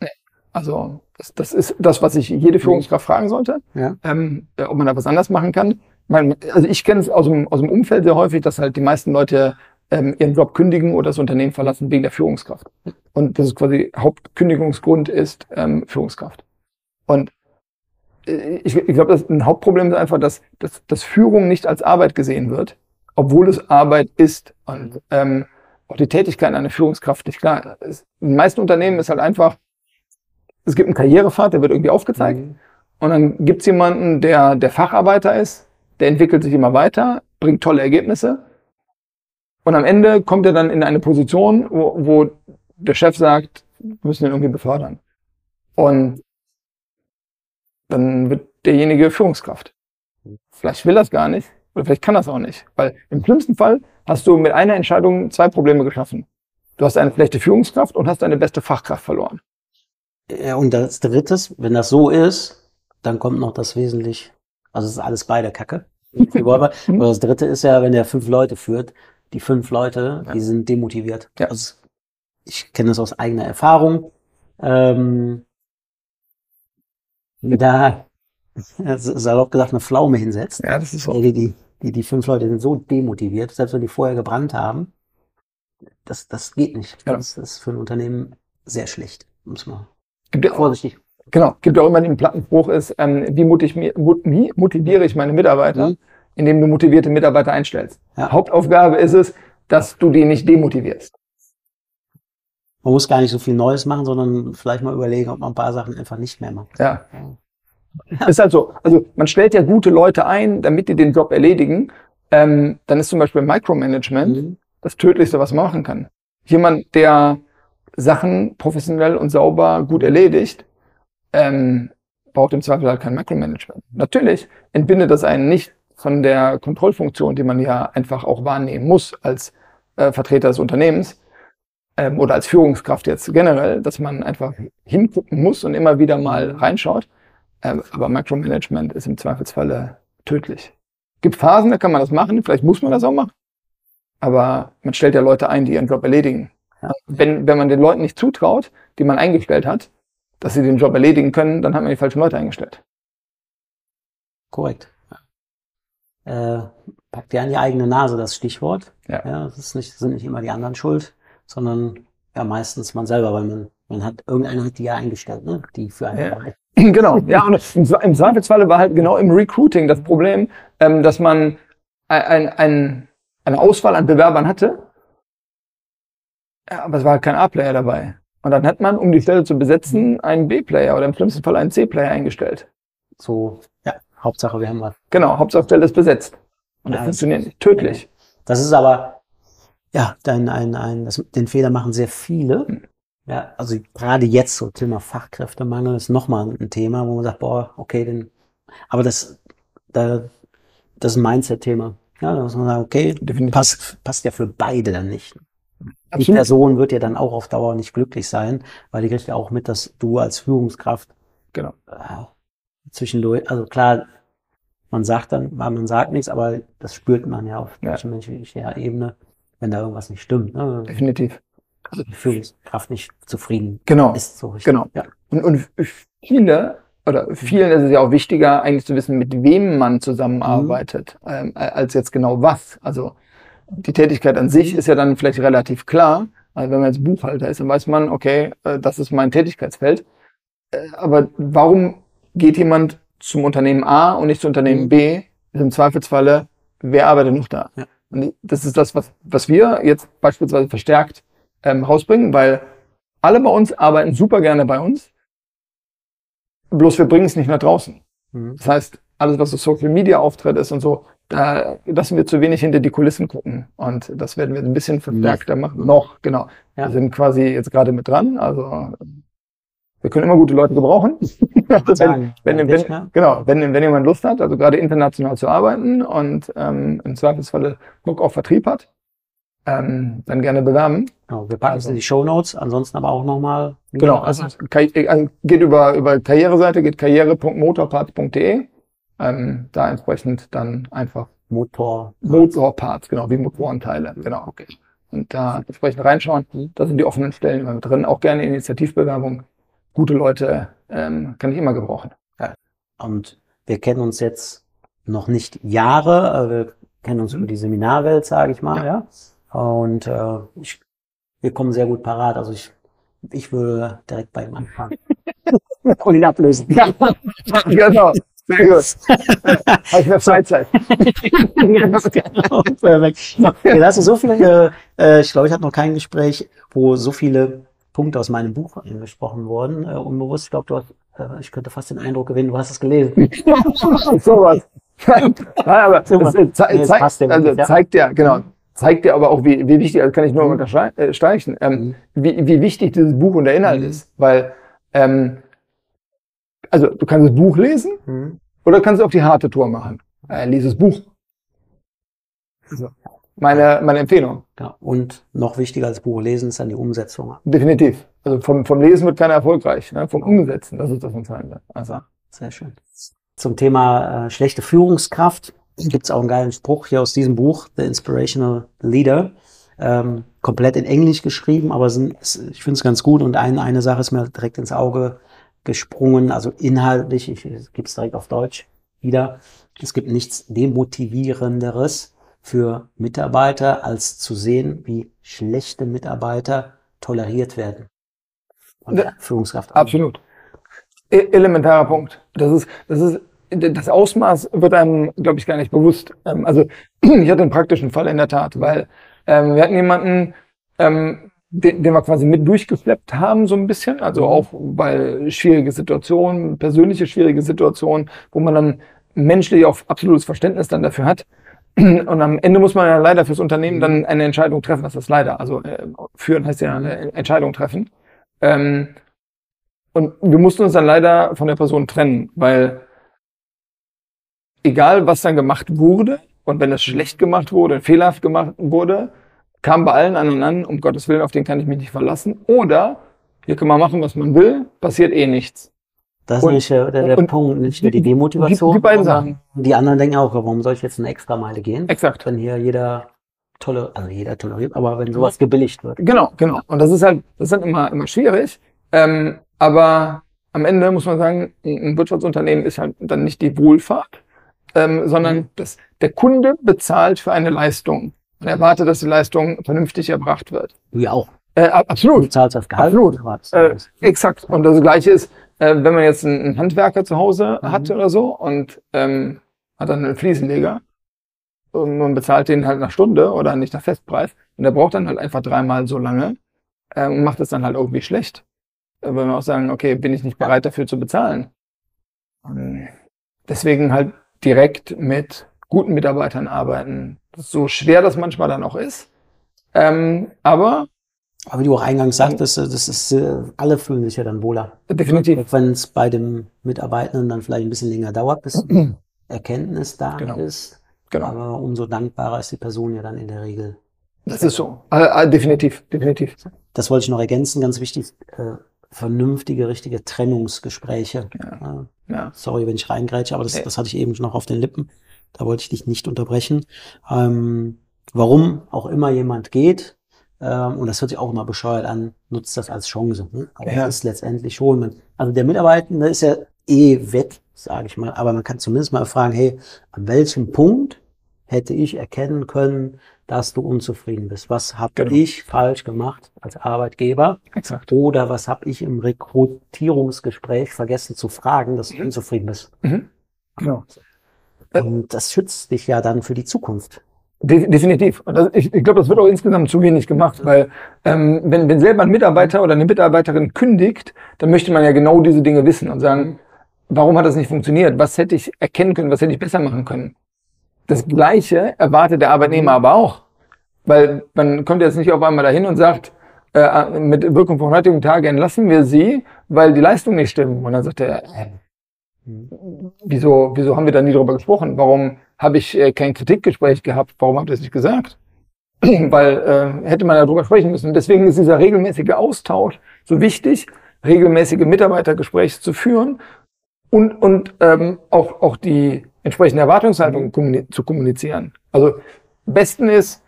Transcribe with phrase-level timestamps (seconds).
[0.00, 0.08] nee.
[0.52, 3.96] Also das, das ist das, was ich jede Führungskraft fragen sollte, Ja.
[4.04, 5.80] ähm, äh, ob man da was anders machen kann.
[6.06, 8.80] Ich also ich kenne es aus dem, aus dem Umfeld sehr häufig, dass halt die
[8.82, 9.56] meisten Leute
[9.94, 12.66] ähm, ihren Job kündigen oder das Unternehmen verlassen wegen der Führungskraft.
[13.12, 16.44] Und das ist quasi Hauptkündigungsgrund ist ähm, Führungskraft.
[17.06, 17.30] Und
[18.26, 21.80] äh, ich, ich glaube, das ein Hauptproblem ist einfach, dass, dass, dass Führung nicht als
[21.80, 22.76] Arbeit gesehen wird,
[23.14, 24.52] obwohl es Arbeit ist.
[24.66, 25.46] Und ähm,
[25.86, 27.76] auch die Tätigkeit einer Führungskraft nicht klar.
[27.78, 29.56] Es, in den meisten Unternehmen ist halt einfach,
[30.64, 32.40] es gibt einen Karrierepfad, der wird irgendwie aufgezeigt.
[32.98, 35.68] Und dann gibt's jemanden, der der Facharbeiter ist,
[36.00, 38.44] der entwickelt sich immer weiter, bringt tolle Ergebnisse.
[39.64, 42.30] Und am Ende kommt er dann in eine Position, wo, wo
[42.76, 45.00] der Chef sagt, wir müssen ihn irgendwie befördern.
[45.74, 46.22] Und
[47.88, 49.74] dann wird derjenige Führungskraft.
[50.52, 52.64] Vielleicht will das gar nicht, oder vielleicht kann das auch nicht.
[52.76, 56.26] Weil im schlimmsten Fall hast du mit einer Entscheidung zwei Probleme geschaffen.
[56.76, 59.40] Du hast eine schlechte Führungskraft und hast deine beste Fachkraft verloren.
[60.30, 62.70] Ja, und das drittes, wenn das so ist,
[63.02, 64.32] dann kommt noch das wesentlich,
[64.72, 65.86] also es ist alles beide Kacke.
[66.34, 68.94] Aber das dritte ist ja, wenn der fünf Leute führt,
[69.34, 71.28] die fünf Leute, die sind demotiviert.
[71.38, 71.48] Ja.
[71.48, 71.74] Also
[72.44, 74.12] ich kenne das aus eigener Erfahrung.
[74.60, 75.44] Ähm,
[77.42, 78.06] da,
[78.54, 80.62] salopp gesagt, eine Pflaume hinsetzt.
[80.64, 83.88] Ja, das ist Die, die, die, die fünf Leute sind so demotiviert, selbst wenn die
[83.88, 84.92] vorher gebrannt haben.
[86.04, 86.96] Das, das geht nicht.
[87.06, 87.16] Ja.
[87.16, 89.26] Das ist für ein Unternehmen sehr schlecht.
[89.44, 89.86] Muss man
[90.30, 90.98] Gibt ja, vorsichtig.
[91.30, 93.76] genau, gibt ja auch immer den Plattenspruch ist, ähm, wie, motiv
[94.56, 95.98] motiviere ich meine Mitarbeiter, Mhm.
[96.34, 98.00] Indem du motivierte Mitarbeiter einstellst.
[98.16, 98.30] Ja.
[98.32, 99.34] Hauptaufgabe ist es,
[99.68, 101.14] dass du die nicht demotivierst.
[102.82, 105.54] Man muss gar nicht so viel Neues machen, sondern vielleicht mal überlegen, ob man ein
[105.54, 106.78] paar Sachen einfach nicht mehr macht.
[106.78, 107.06] Ja.
[108.26, 108.74] Ist halt so.
[108.82, 111.92] Also man stellt ja gute Leute ein, damit die den Job erledigen.
[112.30, 114.56] Ähm, dann ist zum Beispiel Micromanagement Mhm.
[114.82, 116.08] das Tödlichste, was man machen kann.
[116.44, 117.38] Jemand, der
[117.96, 120.66] Sachen professionell und sauber gut erledigt,
[121.32, 121.90] ähm,
[122.34, 123.82] braucht im Zweifel halt kein Micromanagement.
[123.92, 129.14] Natürlich entbindet das einen nicht von der Kontrollfunktion, die man ja einfach auch wahrnehmen muss
[129.22, 129.52] als
[129.96, 131.20] äh, Vertreter des Unternehmens
[131.96, 134.54] ähm, oder als Führungskraft jetzt generell, dass man einfach
[134.84, 137.08] hingucken muss und immer wieder mal reinschaut.
[137.62, 140.72] Ähm, aber Micromanagement ist im Zweifelsfalle tödlich.
[141.20, 143.32] Gibt Phasen, da kann man das machen, vielleicht muss man das auch machen.
[144.20, 146.50] Aber man stellt ja Leute ein, die ihren Job erledigen.
[146.82, 146.92] Ja.
[147.06, 149.90] Wenn, wenn man den Leuten nicht zutraut, die man eingestellt hat,
[150.40, 152.82] dass sie den Job erledigen können, dann hat man die falschen Leute eingestellt.
[154.50, 154.93] Korrekt.
[156.24, 156.58] Äh,
[157.10, 158.92] packt dir an die eigene Nase das Stichwort.
[159.08, 159.22] Ja.
[159.24, 161.14] ja das ist nicht, sind nicht immer die anderen schuld,
[161.46, 165.62] sondern ja meistens man selber, weil man, man hat, irgendeiner hat die ja eingestellt, ne?
[165.76, 166.38] Die für einen Ja.
[166.76, 171.56] Genau, ja, und im Zweifelsfalle war halt genau im Recruiting das Problem, ähm, dass man
[172.08, 173.08] ein, ein,
[173.44, 174.84] eine Auswahl an Bewerbern hatte,
[176.70, 178.16] ja, aber es war halt kein A-Player dabei.
[178.42, 181.56] Und dann hat man, um die Stelle zu besetzen, einen B-Player oder im schlimmsten Fall
[181.56, 182.68] einen C-Player eingestellt.
[183.18, 184.96] So, ja, Hauptsache wir haben was.
[185.10, 186.36] Genau, Hauptsache Stelle ist besetzt.
[186.82, 187.60] Und das Ja, funktioniert nicht.
[187.60, 188.08] Tödlich.
[188.44, 189.20] Das ist aber,
[189.92, 192.66] ja, dann ein, ein, das, den Fehler machen sehr viele.
[192.66, 192.82] Hm.
[193.26, 197.72] Ja, also gerade jetzt so Thema Fachkräftemangel ist nochmal ein Thema, wo man sagt, boah,
[197.76, 198.30] okay, denn,
[198.88, 199.38] aber das,
[199.88, 200.24] da,
[200.96, 201.96] das ist ein Mindset-Thema.
[202.20, 203.54] Ja, da muss man sagen, okay, Definitiv.
[203.54, 205.38] passt, passt ja für beide dann nicht.
[206.16, 206.24] Die.
[206.26, 209.50] Person wird ja dann auch auf Dauer nicht glücklich sein, weil die kriegt ja auch
[209.50, 211.08] mit, dass du als Führungskraft
[211.52, 211.74] Genau.
[212.90, 214.06] Zwischendurch, also klar,
[214.90, 217.92] man sagt dann, man sagt nichts, aber das spürt man ja auf Ja.
[217.92, 219.16] zwischenmenschlicher Ebene,
[219.60, 220.54] wenn da irgendwas nicht stimmt.
[220.54, 220.84] Ne?
[220.86, 221.40] Definitiv.
[221.90, 224.14] Also die Führungskraft nicht zufrieden Genau.
[224.14, 224.64] ist so richtig.
[224.72, 224.86] Genau.
[224.94, 225.04] Ja.
[225.30, 225.68] Und, und
[226.22, 231.18] viele, oder vielen ist es ja auch wichtiger, eigentlich zu wissen, mit wem man zusammenarbeitet,
[231.26, 232.78] ähm, als jetzt genau was.
[232.82, 233.16] Also
[233.68, 236.28] die Tätigkeit an sich ist ja dann vielleicht relativ klar.
[236.54, 240.04] Also wenn man jetzt Buchhalter ist, dann weiß man, okay, äh, das ist mein Tätigkeitsfeld.
[240.70, 242.03] Äh, aber warum
[242.34, 244.88] geht jemand zum Unternehmen A und nicht zum Unternehmen Mhm.
[244.88, 245.22] B?
[245.52, 246.48] Ist im Zweifelsfalle,
[246.80, 247.70] wer arbeitet noch da?
[247.76, 247.84] Ja.
[248.10, 251.24] Und das ist das, was, was wir jetzt beispielsweise verstärkt
[251.62, 252.60] ähm, rausbringen, weil
[253.22, 255.10] alle bei uns arbeiten super gerne bei uns.
[256.70, 258.00] Bloß wir bringen es nicht nach draußen.
[258.32, 258.56] Mhm.
[258.56, 262.40] Das heißt, alles, was so Social Media Auftritt ist und so, da lassen wir zu
[262.40, 263.66] wenig hinter die Kulissen gucken.
[263.76, 265.86] Und das werden wir ein bisschen verstärkter machen.
[265.86, 266.48] Noch, genau.
[266.76, 266.88] Ja.
[266.88, 268.36] Wir sind quasi jetzt gerade mit dran.
[268.38, 268.92] Also
[270.04, 271.16] wir können immer gute Leute gebrauchen.
[271.66, 276.02] Also wenn, wenn, wenn, genau, wenn, wenn jemand Lust hat, also gerade international zu arbeiten
[276.02, 278.90] und ähm, im Zweifelsfalle Bock auf Vertrieb hat,
[279.64, 281.10] ähm, dann gerne bewerben.
[281.26, 283.76] Genau, wir packen es Also- in die Show Notes, ansonsten aber auch nochmal.
[283.92, 288.66] Genau, also, Karri- also geht über, über Karriereseite, geht karriere.motorparts.de.
[289.20, 292.12] Ähm, da entsprechend dann einfach Motor.
[292.20, 294.44] Motorparts, genau, wie Motorenteile, genau.
[294.48, 294.66] Okay.
[295.10, 296.44] Und da entsprechend reinschauen.
[296.74, 298.04] Da sind die offenen Stellen immer mit drin.
[298.04, 299.44] Auch gerne Initiativbewerbung.
[299.94, 302.10] Gute Leute ähm, kann ich immer gebrauchen.
[302.98, 304.64] Und wir kennen uns jetzt
[305.06, 309.06] noch nicht Jahre, aber wir kennen uns über die Seminarwelt, sage ich mal, ja.
[309.52, 310.80] Und äh, ich,
[311.40, 312.36] wir kommen sehr gut parat.
[312.36, 312.72] Also ich,
[313.30, 314.98] ich würde direkt bei ihm anfangen.
[316.04, 316.66] Und ihn ablösen.
[316.70, 316.88] Ja,
[317.66, 318.12] genau.
[318.46, 318.96] Sehr gut.
[319.92, 320.66] Habe ich mehr Freizeit.
[321.56, 322.62] Genau.
[322.80, 323.38] Perfekt.
[323.82, 327.66] Hast du so viele, äh, ich glaube, ich hatte noch kein Gespräch, wo so viele
[327.94, 330.44] Punkte aus meinem Buch angesprochen wurden, äh, unbewusst.
[330.46, 333.14] Ich glaube, du hast, äh, ich könnte fast den Eindruck gewinnen, du hast es gelesen.
[334.20, 334.68] Sowas.
[335.06, 336.24] ja, aber Super.
[336.24, 337.02] das, äh, ze Nee, das zeigt,
[337.32, 337.64] also wirklich, ja.
[337.64, 338.40] zeigt ja, genau,
[338.74, 340.50] zeigt ja aber auch, wie, wie wichtig, also kann ich nur Mhm.
[340.52, 341.94] unterstreichen, ähm, Mhm.
[342.14, 343.86] wie, wie wichtig dieses Buch und der Inhalt Mhm.
[343.88, 344.12] ist.
[344.18, 344.52] Weil,
[344.92, 345.38] ähm,
[346.70, 348.40] also du kannst das Buch lesen Mhm.
[348.64, 350.00] oder kannst es auf die harte Tour machen.
[350.28, 351.00] Äh, lies das Buch.
[352.70, 352.88] Also,
[353.36, 354.44] meine, meine Empfehlung.
[354.58, 357.36] Ja, und noch wichtiger als Buch lesen ist dann die Umsetzung.
[357.44, 358.06] Definitiv.
[358.22, 360.08] Also vom, vom Lesen wird keiner erfolgreich, ne?
[360.08, 361.60] vom Umsetzen, das ist das Entscheidende.
[361.74, 361.98] Also,
[362.30, 362.72] Sehr schön.
[363.36, 367.68] Zum Thema äh, schlechte Führungskraft gibt es auch einen geilen Spruch hier aus diesem Buch,
[367.76, 369.32] The Inspirational Leader.
[369.76, 373.22] Ähm, komplett in Englisch geschrieben, aber sind, ich finde es ganz gut.
[373.22, 375.18] Und ein, eine Sache ist mir direkt ins Auge
[375.64, 378.68] gesprungen, also inhaltlich, ich, ich gebe es direkt auf Deutsch
[379.00, 379.40] wieder.
[379.80, 382.13] Es gibt nichts Demotivierenderes
[382.44, 387.86] für Mitarbeiter, als zu sehen, wie schlechte Mitarbeiter toleriert werden.
[388.84, 389.74] Von der Führungskraft.
[389.74, 390.20] absolut.
[391.10, 392.22] E elementarer Punkt.
[392.34, 396.12] Das ist, das ist, das Ausmaß wird einem, glaube ich, gar nicht bewusst.
[396.26, 396.66] Ähm, also
[397.00, 398.88] ich hatte einen praktischen Fall in der Tat, weil
[399.26, 400.34] ähm, wir hatten jemanden,
[400.78, 404.00] ähm, den, den wir quasi mit durchgeschleppt haben, so ein bisschen.
[404.00, 408.82] Also auch bei schwierige Situationen, persönliche schwierige Situationen, wo man dann
[409.14, 411.24] menschlich auch absolutes Verständnis dann dafür hat.
[411.76, 414.84] Und am Ende muss man ja leider fürs Unternehmen dann eine Entscheidung treffen.
[414.84, 415.40] Was ist leider?
[415.40, 417.90] Also äh, führen heißt ja eine Entscheidung treffen.
[418.40, 418.94] Ähm,
[419.92, 422.80] und wir mussten uns dann leider von der Person trennen, weil
[424.64, 429.12] egal was dann gemacht wurde und wenn es schlecht gemacht wurde, fehlerhaft gemacht wurde,
[429.62, 432.40] kam bei allen anderen an, um Gottes Willen, auf den kann ich mich nicht verlassen.
[432.46, 433.00] Oder
[433.46, 435.73] hier kann man machen, was man will, passiert eh nichts.
[436.26, 438.70] Das ist Und- nicht der, der, und Punkt, nicht nur die die- Demotivation.
[438.72, 441.60] die- die beiden sondern Die anderen denken auch, warum soll ich jetzt eine extra Meile
[441.60, 441.88] gehen?
[441.88, 442.24] Exakt.
[442.24, 443.08] Wenn hier jeder
[443.60, 445.98] tolle, also jeder toleriert, aber wenn sowas gebilligt wird.
[446.00, 446.60] Genau, genau.
[446.66, 448.58] Und das ist halt, das ist halt immer, immer schwierig.
[448.92, 454.20] Ähm, aber am Ende muss man sagen, ein Wirtschaftsunternehmen ist halt dann nicht die Wohlfahrt.
[454.76, 455.48] ähm, sondern Mhm.
[455.54, 460.74] das, der Kunde bezahlt für eine Leistung und erwartet, dass die Leistung vernünftig erbracht wird.
[460.90, 461.28] Du ja auch.
[461.54, 462.32] Äh, ab- Du absolut.
[462.32, 462.92] zahlst das Gehalt.
[462.92, 463.52] Absolut.
[463.52, 464.42] Äh, exakt.
[464.42, 467.72] Und das Gleiche ist, äh, wenn man jetzt einen, Handwerker zu Hause Mhm.
[467.72, 469.40] hat oder so und ähm,
[469.78, 470.80] hat dann einen Fliesenleger
[471.72, 475.08] und man bezahlt den halt nach Stunde oder nicht nach Festpreis und der braucht dann
[475.08, 476.36] halt einfach dreimal so lange
[476.94, 478.44] äh, und macht es dann halt irgendwie schlecht.
[479.00, 481.50] Weil wir auch sagen, okay, bin ich nicht bereit dafür zu bezahlen.
[482.42, 482.88] Und
[483.48, 484.14] deswegen halt
[484.44, 487.18] direkt mit guten Mitarbeitern arbeiten.
[487.36, 489.10] So schwer das manchmal dann auch ist.
[489.74, 490.86] Ähm, aber
[491.46, 494.42] Aber wie du auch eingangs sagtest, äh, das ist, äh, alle fühlen sich ja dann
[494.42, 494.72] wohler.
[494.90, 495.52] definitiv.
[495.52, 498.64] Wenn es bei dem Mitarbeitenden dann vielleicht ein bisschen länger dauert, bis
[499.28, 500.36] Erkenntnis da Genau.
[500.36, 500.80] ist.
[501.10, 501.26] Genau.
[501.26, 503.76] Aber umso dankbarer ist die Person ja dann in der Regel.
[504.26, 504.78] Das ist so.
[504.90, 506.34] Äh, äh, definitiv, definitiv.
[506.72, 508.52] Das wollte ich noch ergänzen, ganz wichtig, äh,
[508.90, 511.28] vernünftige, richtige Trennungsgespräche.
[511.42, 511.86] Ja.
[512.08, 512.32] Ja.
[512.34, 513.62] sorry, wenn ich reingrätsche, aber das, Nee.
[513.64, 514.90] das hatte ich eben noch auf den Lippen.
[515.32, 516.64] Da wollte ich dich nicht unterbrechen.
[517.10, 517.78] Ähm,
[518.12, 519.96] warum auch immer jemand geht,
[520.44, 523.28] ähm, und das hört sich auch immer bescheuert an, nutzt das als Chance.
[523.32, 523.48] Ne?
[523.54, 523.86] Aber Ja.
[523.86, 524.78] es ist letztendlich schon.
[524.80, 528.12] Man, also der Mitarbeitende ist ja eh weg, sage ich mal.
[528.12, 529.58] Aber man kann zumindest mal fragen, hey,
[529.92, 531.00] an welchem Punkt
[531.46, 534.50] hätte ich erkennen können, dass du unzufrieden bist?
[534.50, 535.12] Was habe Genau.
[535.12, 537.38] ich falsch gemacht als Arbeitgeber?
[537.54, 537.90] Exakt.
[537.92, 542.02] Oder was habe ich im Rekrutierungsgespräch vergessen zu fragen, dass du Mhm.
[542.06, 542.70] unzufrieden bist?
[542.82, 543.08] Mhm.
[543.56, 543.84] Genau.
[544.72, 547.02] Und das schützt dich ja dann für die Zukunft.
[547.46, 548.22] De definitiv.
[548.24, 550.70] Das, ich ich glaube, das wird auch insgesamt zu wenig gemacht, weil
[551.04, 555.20] ähm, wenn, wenn selber ein Mitarbeiter oder eine Mitarbeiterin kündigt, dann möchte man ja genau
[555.20, 556.38] diese Dinge wissen und sagen,
[556.88, 557.98] warum hat das nicht funktioniert?
[557.98, 559.10] Was hätte ich erkennen können?
[559.10, 560.16] Was hätte ich besser machen können?
[560.86, 563.22] Das Gleiche erwartet der Arbeitnehmer aber auch.
[563.84, 566.12] Weil man kommt jetzt nicht auf einmal dahin und sagt,
[566.54, 570.64] äh, mit Wirkung vom heutigen Tag entlassen wir sie, weil die Leistung nicht stimmt.
[570.64, 571.46] Und dann sagt er, äh,
[573.04, 574.78] wieso, wieso haben wir da nie drüber gesprochen?
[574.78, 577.14] Warum habe ich äh, kein Kritikgespräch gehabt?
[577.18, 578.18] Warum habt ihr das nicht gesagt?
[578.80, 580.94] Weil äh, hätte man ja drüber sprechen müssen.
[580.94, 583.66] Deswegen ist dieser regelmäßige Austausch so wichtig,
[584.04, 586.20] regelmäßige Mitarbeitergespräche zu führen
[586.90, 591.52] und, und ähm, auch, auch die entsprechende Erwartungshaltung kommuni zu kommunizieren.
[591.72, 591.94] Also
[592.46, 593.22] besten ist,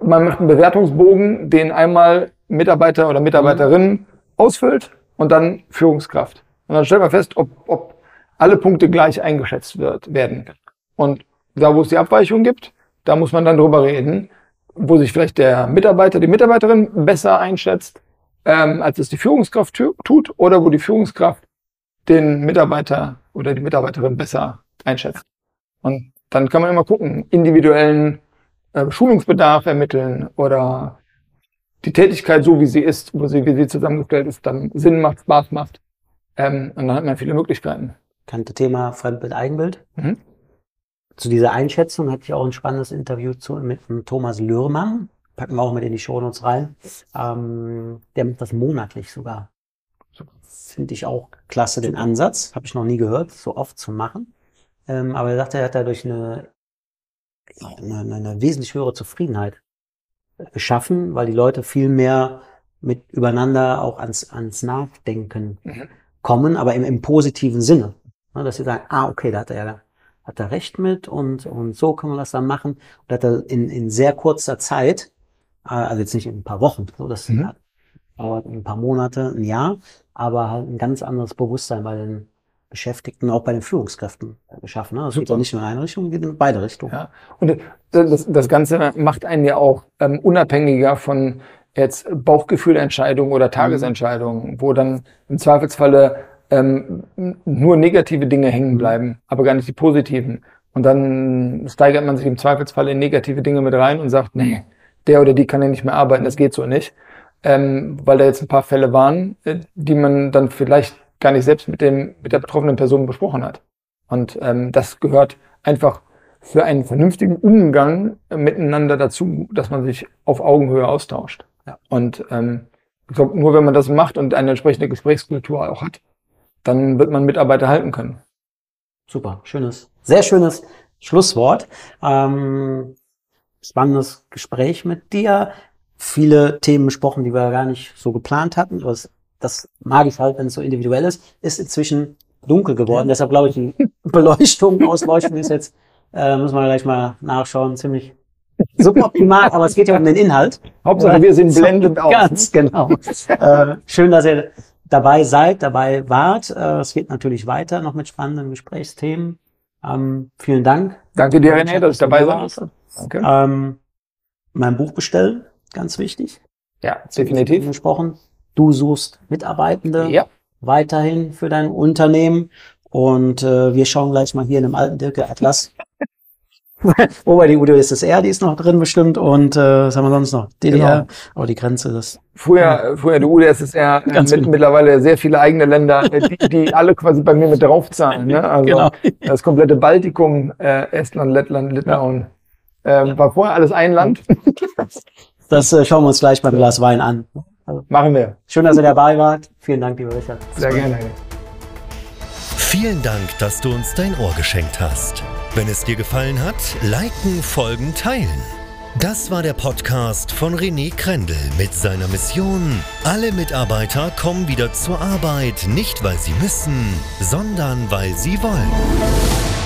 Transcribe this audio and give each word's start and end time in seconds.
man 0.00 0.24
macht 0.24 0.38
einen 0.38 0.48
Bewertungsbogen, 0.48 1.50
den 1.50 1.72
einmal 1.72 2.30
Mitarbeiter 2.48 3.08
oder 3.08 3.20
Mitarbeiterin 3.20 4.06
ausfüllt 4.36 4.90
und 5.16 5.32
dann 5.32 5.62
Führungskraft. 5.70 6.44
Und 6.68 6.76
dann 6.76 6.84
stellt 6.84 7.00
man 7.00 7.10
fest, 7.10 7.36
ob, 7.36 7.48
ob 7.66 7.94
alle 8.36 8.56
Punkte 8.56 8.88
gleich 8.88 9.20
eingeschätzt 9.20 9.78
wird, 9.78 10.12
werden. 10.12 10.44
Und 10.96 11.24
da, 11.58 11.74
wo 11.74 11.82
es 11.82 11.88
die 11.88 11.98
Abweichung 11.98 12.42
gibt, 12.44 12.72
da 13.04 13.16
muss 13.16 13.32
man 13.32 13.44
dann 13.44 13.56
drüber 13.56 13.82
reden, 13.82 14.30
wo 14.74 14.96
sich 14.96 15.12
vielleicht 15.12 15.38
der 15.38 15.66
Mitarbeiter, 15.66 16.20
die 16.20 16.26
Mitarbeiterin 16.26 17.04
besser 17.04 17.38
einschätzt, 17.40 18.00
ähm, 18.44 18.82
als 18.82 18.98
es 18.98 19.08
die 19.08 19.16
Führungskraft 19.16 19.74
tu- 19.74 19.94
tut, 20.04 20.32
oder 20.36 20.62
wo 20.64 20.70
die 20.70 20.78
Führungskraft 20.78 21.44
den 22.08 22.40
Mitarbeiter 22.40 23.16
oder 23.32 23.54
die 23.54 23.60
Mitarbeiterin 23.60 24.16
besser 24.16 24.60
einschätzt. 24.84 25.22
Und 25.82 26.12
dann 26.30 26.48
kann 26.48 26.62
man 26.62 26.70
immer 26.70 26.84
gucken, 26.84 27.26
individuellen 27.30 28.20
äh, 28.72 28.90
Schulungsbedarf 28.90 29.66
ermitteln 29.66 30.28
oder 30.36 30.98
die 31.84 31.92
Tätigkeit 31.92 32.44
so, 32.44 32.58
wie 32.60 32.66
sie 32.66 32.80
ist, 32.80 33.12
wo 33.14 33.26
sie, 33.26 33.44
wie 33.46 33.54
sie 33.54 33.66
zusammengestellt 33.66 34.26
ist, 34.26 34.44
dann 34.44 34.70
Sinn 34.74 35.00
macht, 35.00 35.20
Spaß 35.20 35.52
macht. 35.52 35.80
Ähm, 36.36 36.72
und 36.74 36.88
dann 36.88 36.96
hat 36.96 37.04
man 37.04 37.16
viele 37.16 37.34
Möglichkeiten. 37.34 37.94
Kannte 38.26 38.54
Thema 38.54 38.92
Fremdbild, 38.92 39.32
Eigenbild. 39.32 39.84
Mhm. 39.96 40.18
Zu 41.18 41.28
dieser 41.28 41.50
Einschätzung 41.50 42.12
hatte 42.12 42.22
ich 42.22 42.32
auch 42.32 42.46
ein 42.46 42.52
spannendes 42.52 42.92
Interview 42.92 43.34
zu, 43.34 43.54
mit 43.56 43.88
dem 43.88 44.04
Thomas 44.04 44.38
Lürmann. 44.38 45.08
Packen 45.34 45.56
wir 45.56 45.62
auch 45.62 45.72
mit 45.72 45.82
in 45.82 45.90
die 45.90 45.98
Shownotes 45.98 46.44
rein. 46.44 46.76
Ähm, 47.12 48.00
der 48.14 48.24
macht 48.24 48.40
das 48.40 48.52
monatlich 48.52 49.10
sogar. 49.10 49.50
Finde 50.42 50.94
ich 50.94 51.06
auch 51.06 51.28
klasse, 51.48 51.80
den 51.80 51.96
Ansatz. 51.96 52.54
Habe 52.54 52.66
ich 52.66 52.74
noch 52.74 52.84
nie 52.84 52.98
gehört, 52.98 53.32
so 53.32 53.56
oft 53.56 53.78
zu 53.78 53.90
machen. 53.90 54.32
Ähm, 54.86 55.16
aber 55.16 55.32
er 55.32 55.36
sagte, 55.38 55.58
er 55.58 55.64
hat 55.64 55.74
dadurch 55.74 56.04
eine, 56.04 56.48
eine, 57.60 58.14
eine 58.14 58.40
wesentlich 58.40 58.74
höhere 58.74 58.94
Zufriedenheit 58.94 59.60
geschaffen, 60.52 61.16
weil 61.16 61.26
die 61.26 61.32
Leute 61.32 61.64
viel 61.64 61.88
mehr 61.88 62.42
mit 62.80 63.10
übereinander 63.10 63.82
auch 63.82 63.98
ans, 63.98 64.30
ans 64.30 64.62
Nachdenken 64.62 65.58
Mhm. 65.64 65.88
kommen, 66.22 66.56
aber 66.56 66.74
im, 66.74 66.84
im 66.84 67.02
positiven 67.02 67.60
Sinne. 67.60 67.94
Ne, 68.34 68.44
dass 68.44 68.56
sie 68.56 68.64
sagen, 68.64 68.84
ah, 68.88 69.08
okay, 69.08 69.32
da 69.32 69.40
hat 69.40 69.50
er 69.50 69.56
ja 69.56 69.80
hat 70.28 70.38
er 70.38 70.50
recht 70.50 70.78
mit 70.78 71.08
und, 71.08 71.46
und 71.46 71.74
so 71.74 71.94
kann 71.94 72.10
man 72.10 72.18
das 72.18 72.30
dann 72.32 72.46
machen. 72.46 72.72
Und 73.08 73.12
hat 73.14 73.24
er 73.24 73.48
in, 73.50 73.70
in 73.70 73.88
sehr 73.90 74.12
kurzer 74.12 74.58
Zeit, 74.58 75.10
äh, 75.64 75.70
also 75.74 76.00
jetzt 76.00 76.14
nicht 76.14 76.26
in 76.26 76.38
ein 76.40 76.44
paar 76.44 76.60
Wochen, 76.60 76.86
so 76.96 77.08
das 77.08 77.28
Mhm. 77.30 77.50
dauert 78.18 78.46
ein 78.46 78.62
paar 78.62 78.76
Monate, 78.76 79.32
ein 79.34 79.42
Jahr, 79.44 79.78
aber 80.12 80.50
halt 80.50 80.68
ein 80.68 80.76
ganz 80.76 81.02
anderes 81.02 81.34
Bewusstsein 81.34 81.82
bei 81.82 81.96
den 81.96 82.28
Beschäftigten, 82.68 83.30
auch 83.30 83.42
bei 83.44 83.52
den 83.52 83.62
Führungskräften 83.62 84.36
geschaffen. 84.60 84.98
Ne? 84.98 85.04
Das 85.06 85.14
geht 85.14 85.28
Super. 85.28 85.36
ja 85.36 85.38
nicht 85.38 85.52
nur 85.54 85.62
in 85.62 85.68
eine 85.68 85.82
Richtung, 85.82 86.10
geht 86.10 86.22
in 86.22 86.36
beide 86.36 86.60
Richtungen. 86.60 86.92
Ja. 86.92 87.08
Und 87.40 87.56
das, 87.92 88.26
das 88.30 88.48
Ganze 88.48 88.92
macht 88.96 89.24
einen 89.24 89.46
ja 89.46 89.56
auch 89.56 89.84
ähm, 90.00 90.18
unabhängiger 90.18 90.96
von 90.96 91.40
jetzt 91.74 92.06
Bauchgefühlentscheidungen 92.12 93.32
oder 93.32 93.50
Tagesentscheidungen, 93.50 94.60
wo 94.60 94.74
dann 94.74 95.04
im 95.30 95.38
Zweifelsfalle 95.38 96.24
ähm, 96.50 97.04
nur 97.44 97.76
negative 97.76 98.26
Dinge 98.26 98.48
hängen 98.48 98.78
bleiben, 98.78 99.20
aber 99.26 99.44
gar 99.44 99.54
nicht 99.54 99.68
die 99.68 99.72
positiven. 99.72 100.44
Und 100.72 100.82
dann 100.84 101.66
steigert 101.68 102.04
man 102.04 102.16
sich 102.16 102.26
im 102.26 102.38
Zweifelsfall 102.38 102.88
in 102.88 102.98
negative 102.98 103.42
Dinge 103.42 103.60
mit 103.60 103.74
rein 103.74 104.00
und 104.00 104.10
sagt, 104.10 104.36
nee, 104.36 104.62
der 105.06 105.20
oder 105.20 105.34
die 105.34 105.46
kann 105.46 105.62
ja 105.62 105.68
nicht 105.68 105.84
mehr 105.84 105.94
arbeiten, 105.94 106.24
das 106.24 106.36
geht 106.36 106.52
so 106.54 106.66
nicht. 106.66 106.94
Ähm, 107.42 107.98
weil 108.04 108.18
da 108.18 108.24
jetzt 108.24 108.42
ein 108.42 108.48
paar 108.48 108.64
Fälle 108.64 108.92
waren, 108.92 109.36
äh, 109.44 109.60
die 109.74 109.94
man 109.94 110.32
dann 110.32 110.50
vielleicht 110.50 110.96
gar 111.20 111.32
nicht 111.32 111.44
selbst 111.44 111.68
mit 111.68 111.80
dem, 111.80 112.16
mit 112.22 112.32
der 112.32 112.40
betroffenen 112.40 112.76
Person 112.76 113.06
besprochen 113.06 113.44
hat. 113.44 113.62
Und 114.08 114.38
ähm, 114.42 114.72
das 114.72 114.98
gehört 114.98 115.36
einfach 115.62 116.02
für 116.40 116.64
einen 116.64 116.84
vernünftigen 116.84 117.36
Umgang 117.36 118.16
miteinander 118.30 118.96
dazu, 118.96 119.48
dass 119.52 119.70
man 119.70 119.84
sich 119.84 120.06
auf 120.24 120.40
Augenhöhe 120.40 120.86
austauscht. 120.86 121.44
Ja. 121.66 121.78
Und 121.88 122.24
ähm, 122.30 122.66
ich 123.08 123.16
glaube, 123.16 123.38
nur 123.38 123.54
wenn 123.54 123.64
man 123.64 123.74
das 123.74 123.88
macht 123.88 124.18
und 124.18 124.34
eine 124.34 124.50
entsprechende 124.50 124.88
Gesprächskultur 124.88 125.70
auch 125.70 125.82
hat, 125.82 126.00
dann 126.68 126.98
wird 126.98 127.10
man 127.10 127.24
Mitarbeiter 127.24 127.68
halten 127.68 127.90
können. 127.90 128.20
Super, 129.10 129.40
schönes, 129.44 129.90
sehr 130.02 130.22
schönes 130.22 130.62
Schlusswort. 131.00 131.66
Ähm, 132.02 132.94
spannendes 133.62 134.26
Gespräch 134.30 134.84
mit 134.84 135.12
dir. 135.12 135.52
Viele 135.96 136.60
Themen 136.60 136.86
besprochen, 136.86 137.24
die 137.24 137.32
wir 137.32 137.50
gar 137.50 137.64
nicht 137.64 137.94
so 137.96 138.12
geplant 138.12 138.56
hatten. 138.56 138.80
Das, 138.80 139.10
das 139.40 139.68
mag 139.80 140.06
ich 140.06 140.18
halt, 140.18 140.38
wenn 140.38 140.48
es 140.48 140.54
so 140.54 140.60
individuell 140.60 141.04
ist. 141.04 141.22
Ist 141.40 141.58
inzwischen 141.58 142.16
dunkel 142.46 142.74
geworden. 142.74 143.08
Deshalb 143.08 143.30
glaube 143.30 143.48
ich, 143.48 143.54
die 143.54 143.74
Beleuchtung, 144.02 144.86
Ausleuchtung 144.86 145.36
ist 145.36 145.50
jetzt, 145.50 145.74
äh, 146.12 146.36
müssen 146.36 146.54
wir 146.54 146.64
gleich 146.64 146.84
mal 146.84 147.16
nachschauen, 147.20 147.76
ziemlich 147.76 148.14
suboptimal. 148.76 149.50
Aber 149.50 149.64
es 149.64 149.74
geht 149.74 149.88
ja 149.88 149.96
um 149.96 150.04
den 150.04 150.16
Inhalt. 150.16 150.60
Hauptsache, 150.84 151.22
wir 151.22 151.34
sehen 151.34 151.52
blendend 151.52 151.98
aus. 151.98 152.12
Ganz 152.12 152.52
genau. 152.52 152.90
äh, 153.28 153.76
schön, 153.86 154.10
dass 154.10 154.26
ihr 154.26 154.50
dabei 154.88 155.24
seid, 155.24 155.62
dabei 155.62 156.08
wart. 156.08 156.50
Äh, 156.50 156.80
es 156.80 156.94
geht 156.94 157.08
natürlich 157.08 157.46
weiter 157.46 157.80
noch 157.80 157.94
mit 157.94 158.08
spannenden 158.08 158.50
Gesprächsthemen. 158.50 159.38
Ähm, 159.84 160.30
vielen 160.38 160.64
Dank. 160.64 160.96
Danke 161.14 161.40
dir, 161.40 161.54
René, 161.56 161.78
dass 161.78 161.92
ich 161.92 161.98
dabei 161.98 162.24
durfte. 162.24 162.70
Danke. 162.96 163.22
Ähm, 163.24 163.78
mein 164.52 164.76
Buch 164.76 164.92
bestellen, 164.92 165.44
ganz 165.72 165.98
wichtig. 165.98 166.40
Ja, 166.82 166.98
definitiv. 167.16 167.66
Gesprochen. 167.66 168.18
Du 168.54 168.72
suchst 168.72 169.20
Mitarbeitende 169.28 170.08
Ja, 170.10 170.26
weiterhin 170.60 171.32
für 171.32 171.48
dein 171.48 171.68
Unternehmen. 171.68 172.50
Und 172.90 173.42
äh, 173.42 173.74
wir 173.74 173.84
schauen 173.84 174.10
gleich 174.10 174.34
mal 174.34 174.46
hier 174.46 174.58
in 174.58 174.64
dem 174.64 174.74
alten 174.74 174.98
Dirke 174.98 175.28
Atlas. 175.28 175.72
Wobei 177.24 177.48
die 177.48 177.56
UdSSR, 177.56 178.22
die 178.22 178.28
ist 178.28 178.42
noch 178.42 178.56
drin 178.56 178.78
bestimmt. 178.78 179.18
Und 179.18 179.56
äh, 179.56 179.60
was 179.86 179.96
haben 179.96 180.04
wir 180.04 180.10
sonst 180.10 180.32
noch? 180.32 180.48
DDR. 180.62 181.00
Genau. 181.00 181.06
Aber 181.34 181.46
die 181.46 181.54
Grenze, 181.54 181.92
das 181.92 182.20
früher, 182.34 182.94
früher 182.96 183.18
die 183.18 183.24
UdSSR, 183.26 184.00
Ganz 184.12 184.30
mit, 184.30 184.46
mittlerweile 184.46 185.00
sehr 185.00 185.18
viele 185.18 185.40
eigene 185.40 185.64
Länder, 185.64 186.04
äh, 186.12 186.20
die, 186.20 186.48
die 186.48 186.74
alle 186.74 186.94
quasi 186.94 187.22
bei 187.22 187.34
mir 187.34 187.48
mit 187.48 187.62
draufzahlen. 187.62 188.26
Ne? 188.26 188.42
Also 188.48 188.64
Genau. 188.64 188.90
das 189.20 189.42
komplette 189.42 189.76
Baltikum, 189.76 190.52
äh, 190.58 190.90
Estland, 190.92 191.32
Lettland, 191.32 191.72
Litauen. 191.72 192.26
Ähm, 192.84 193.18
war 193.18 193.32
vorher 193.32 193.54
alles 193.54 193.72
ein 193.72 193.92
Land. 193.92 194.22
Das 195.48 195.72
äh, 195.72 195.84
schauen 195.84 196.04
wir 196.04 196.08
uns 196.08 196.20
gleich 196.20 196.40
beim 196.42 196.54
Glas 196.54 196.80
Wein 196.80 197.00
an. 197.00 197.24
Machen 197.88 198.14
wir. 198.14 198.36
Schön, 198.46 198.64
dass 198.64 198.76
ihr 198.76 198.82
dabei 198.82 199.18
wart. 199.18 199.50
Vielen 199.58 199.80
Dank, 199.80 199.98
lieber 199.98 200.14
Richard. 200.14 200.38
Sehr 200.56 200.70
gerne. 200.70 200.98
Vielen 202.70 203.00
Dank, 203.00 203.38
dass 203.38 203.62
du 203.62 203.72
uns 203.72 203.94
dein 203.94 204.14
Ohr 204.18 204.34
geschenkt 204.34 204.78
hast. 204.78 205.22
Wenn 205.54 205.68
es 205.68 205.84
dir 205.84 205.96
gefallen 205.96 206.38
hat, 206.38 206.54
liken, 206.82 207.42
folgen, 207.42 207.94
teilen. 207.94 208.42
Das 208.98 209.30
war 209.30 209.42
der 209.42 209.54
Podcast 209.54 210.30
von 210.30 210.54
René 210.54 210.94
Krendel 210.94 211.38
mit 211.56 211.72
seiner 211.72 212.08
Mission. 212.08 212.78
Alle 213.04 213.32
Mitarbeiter 213.32 214.10
kommen 214.10 214.48
wieder 214.48 214.74
zur 214.74 215.00
Arbeit, 215.00 215.66
nicht 215.66 216.04
weil 216.04 216.18
sie 216.18 216.34
müssen, 216.42 216.92
sondern 217.20 217.90
weil 217.90 218.14
sie 218.18 218.36
wollen. 218.42 219.57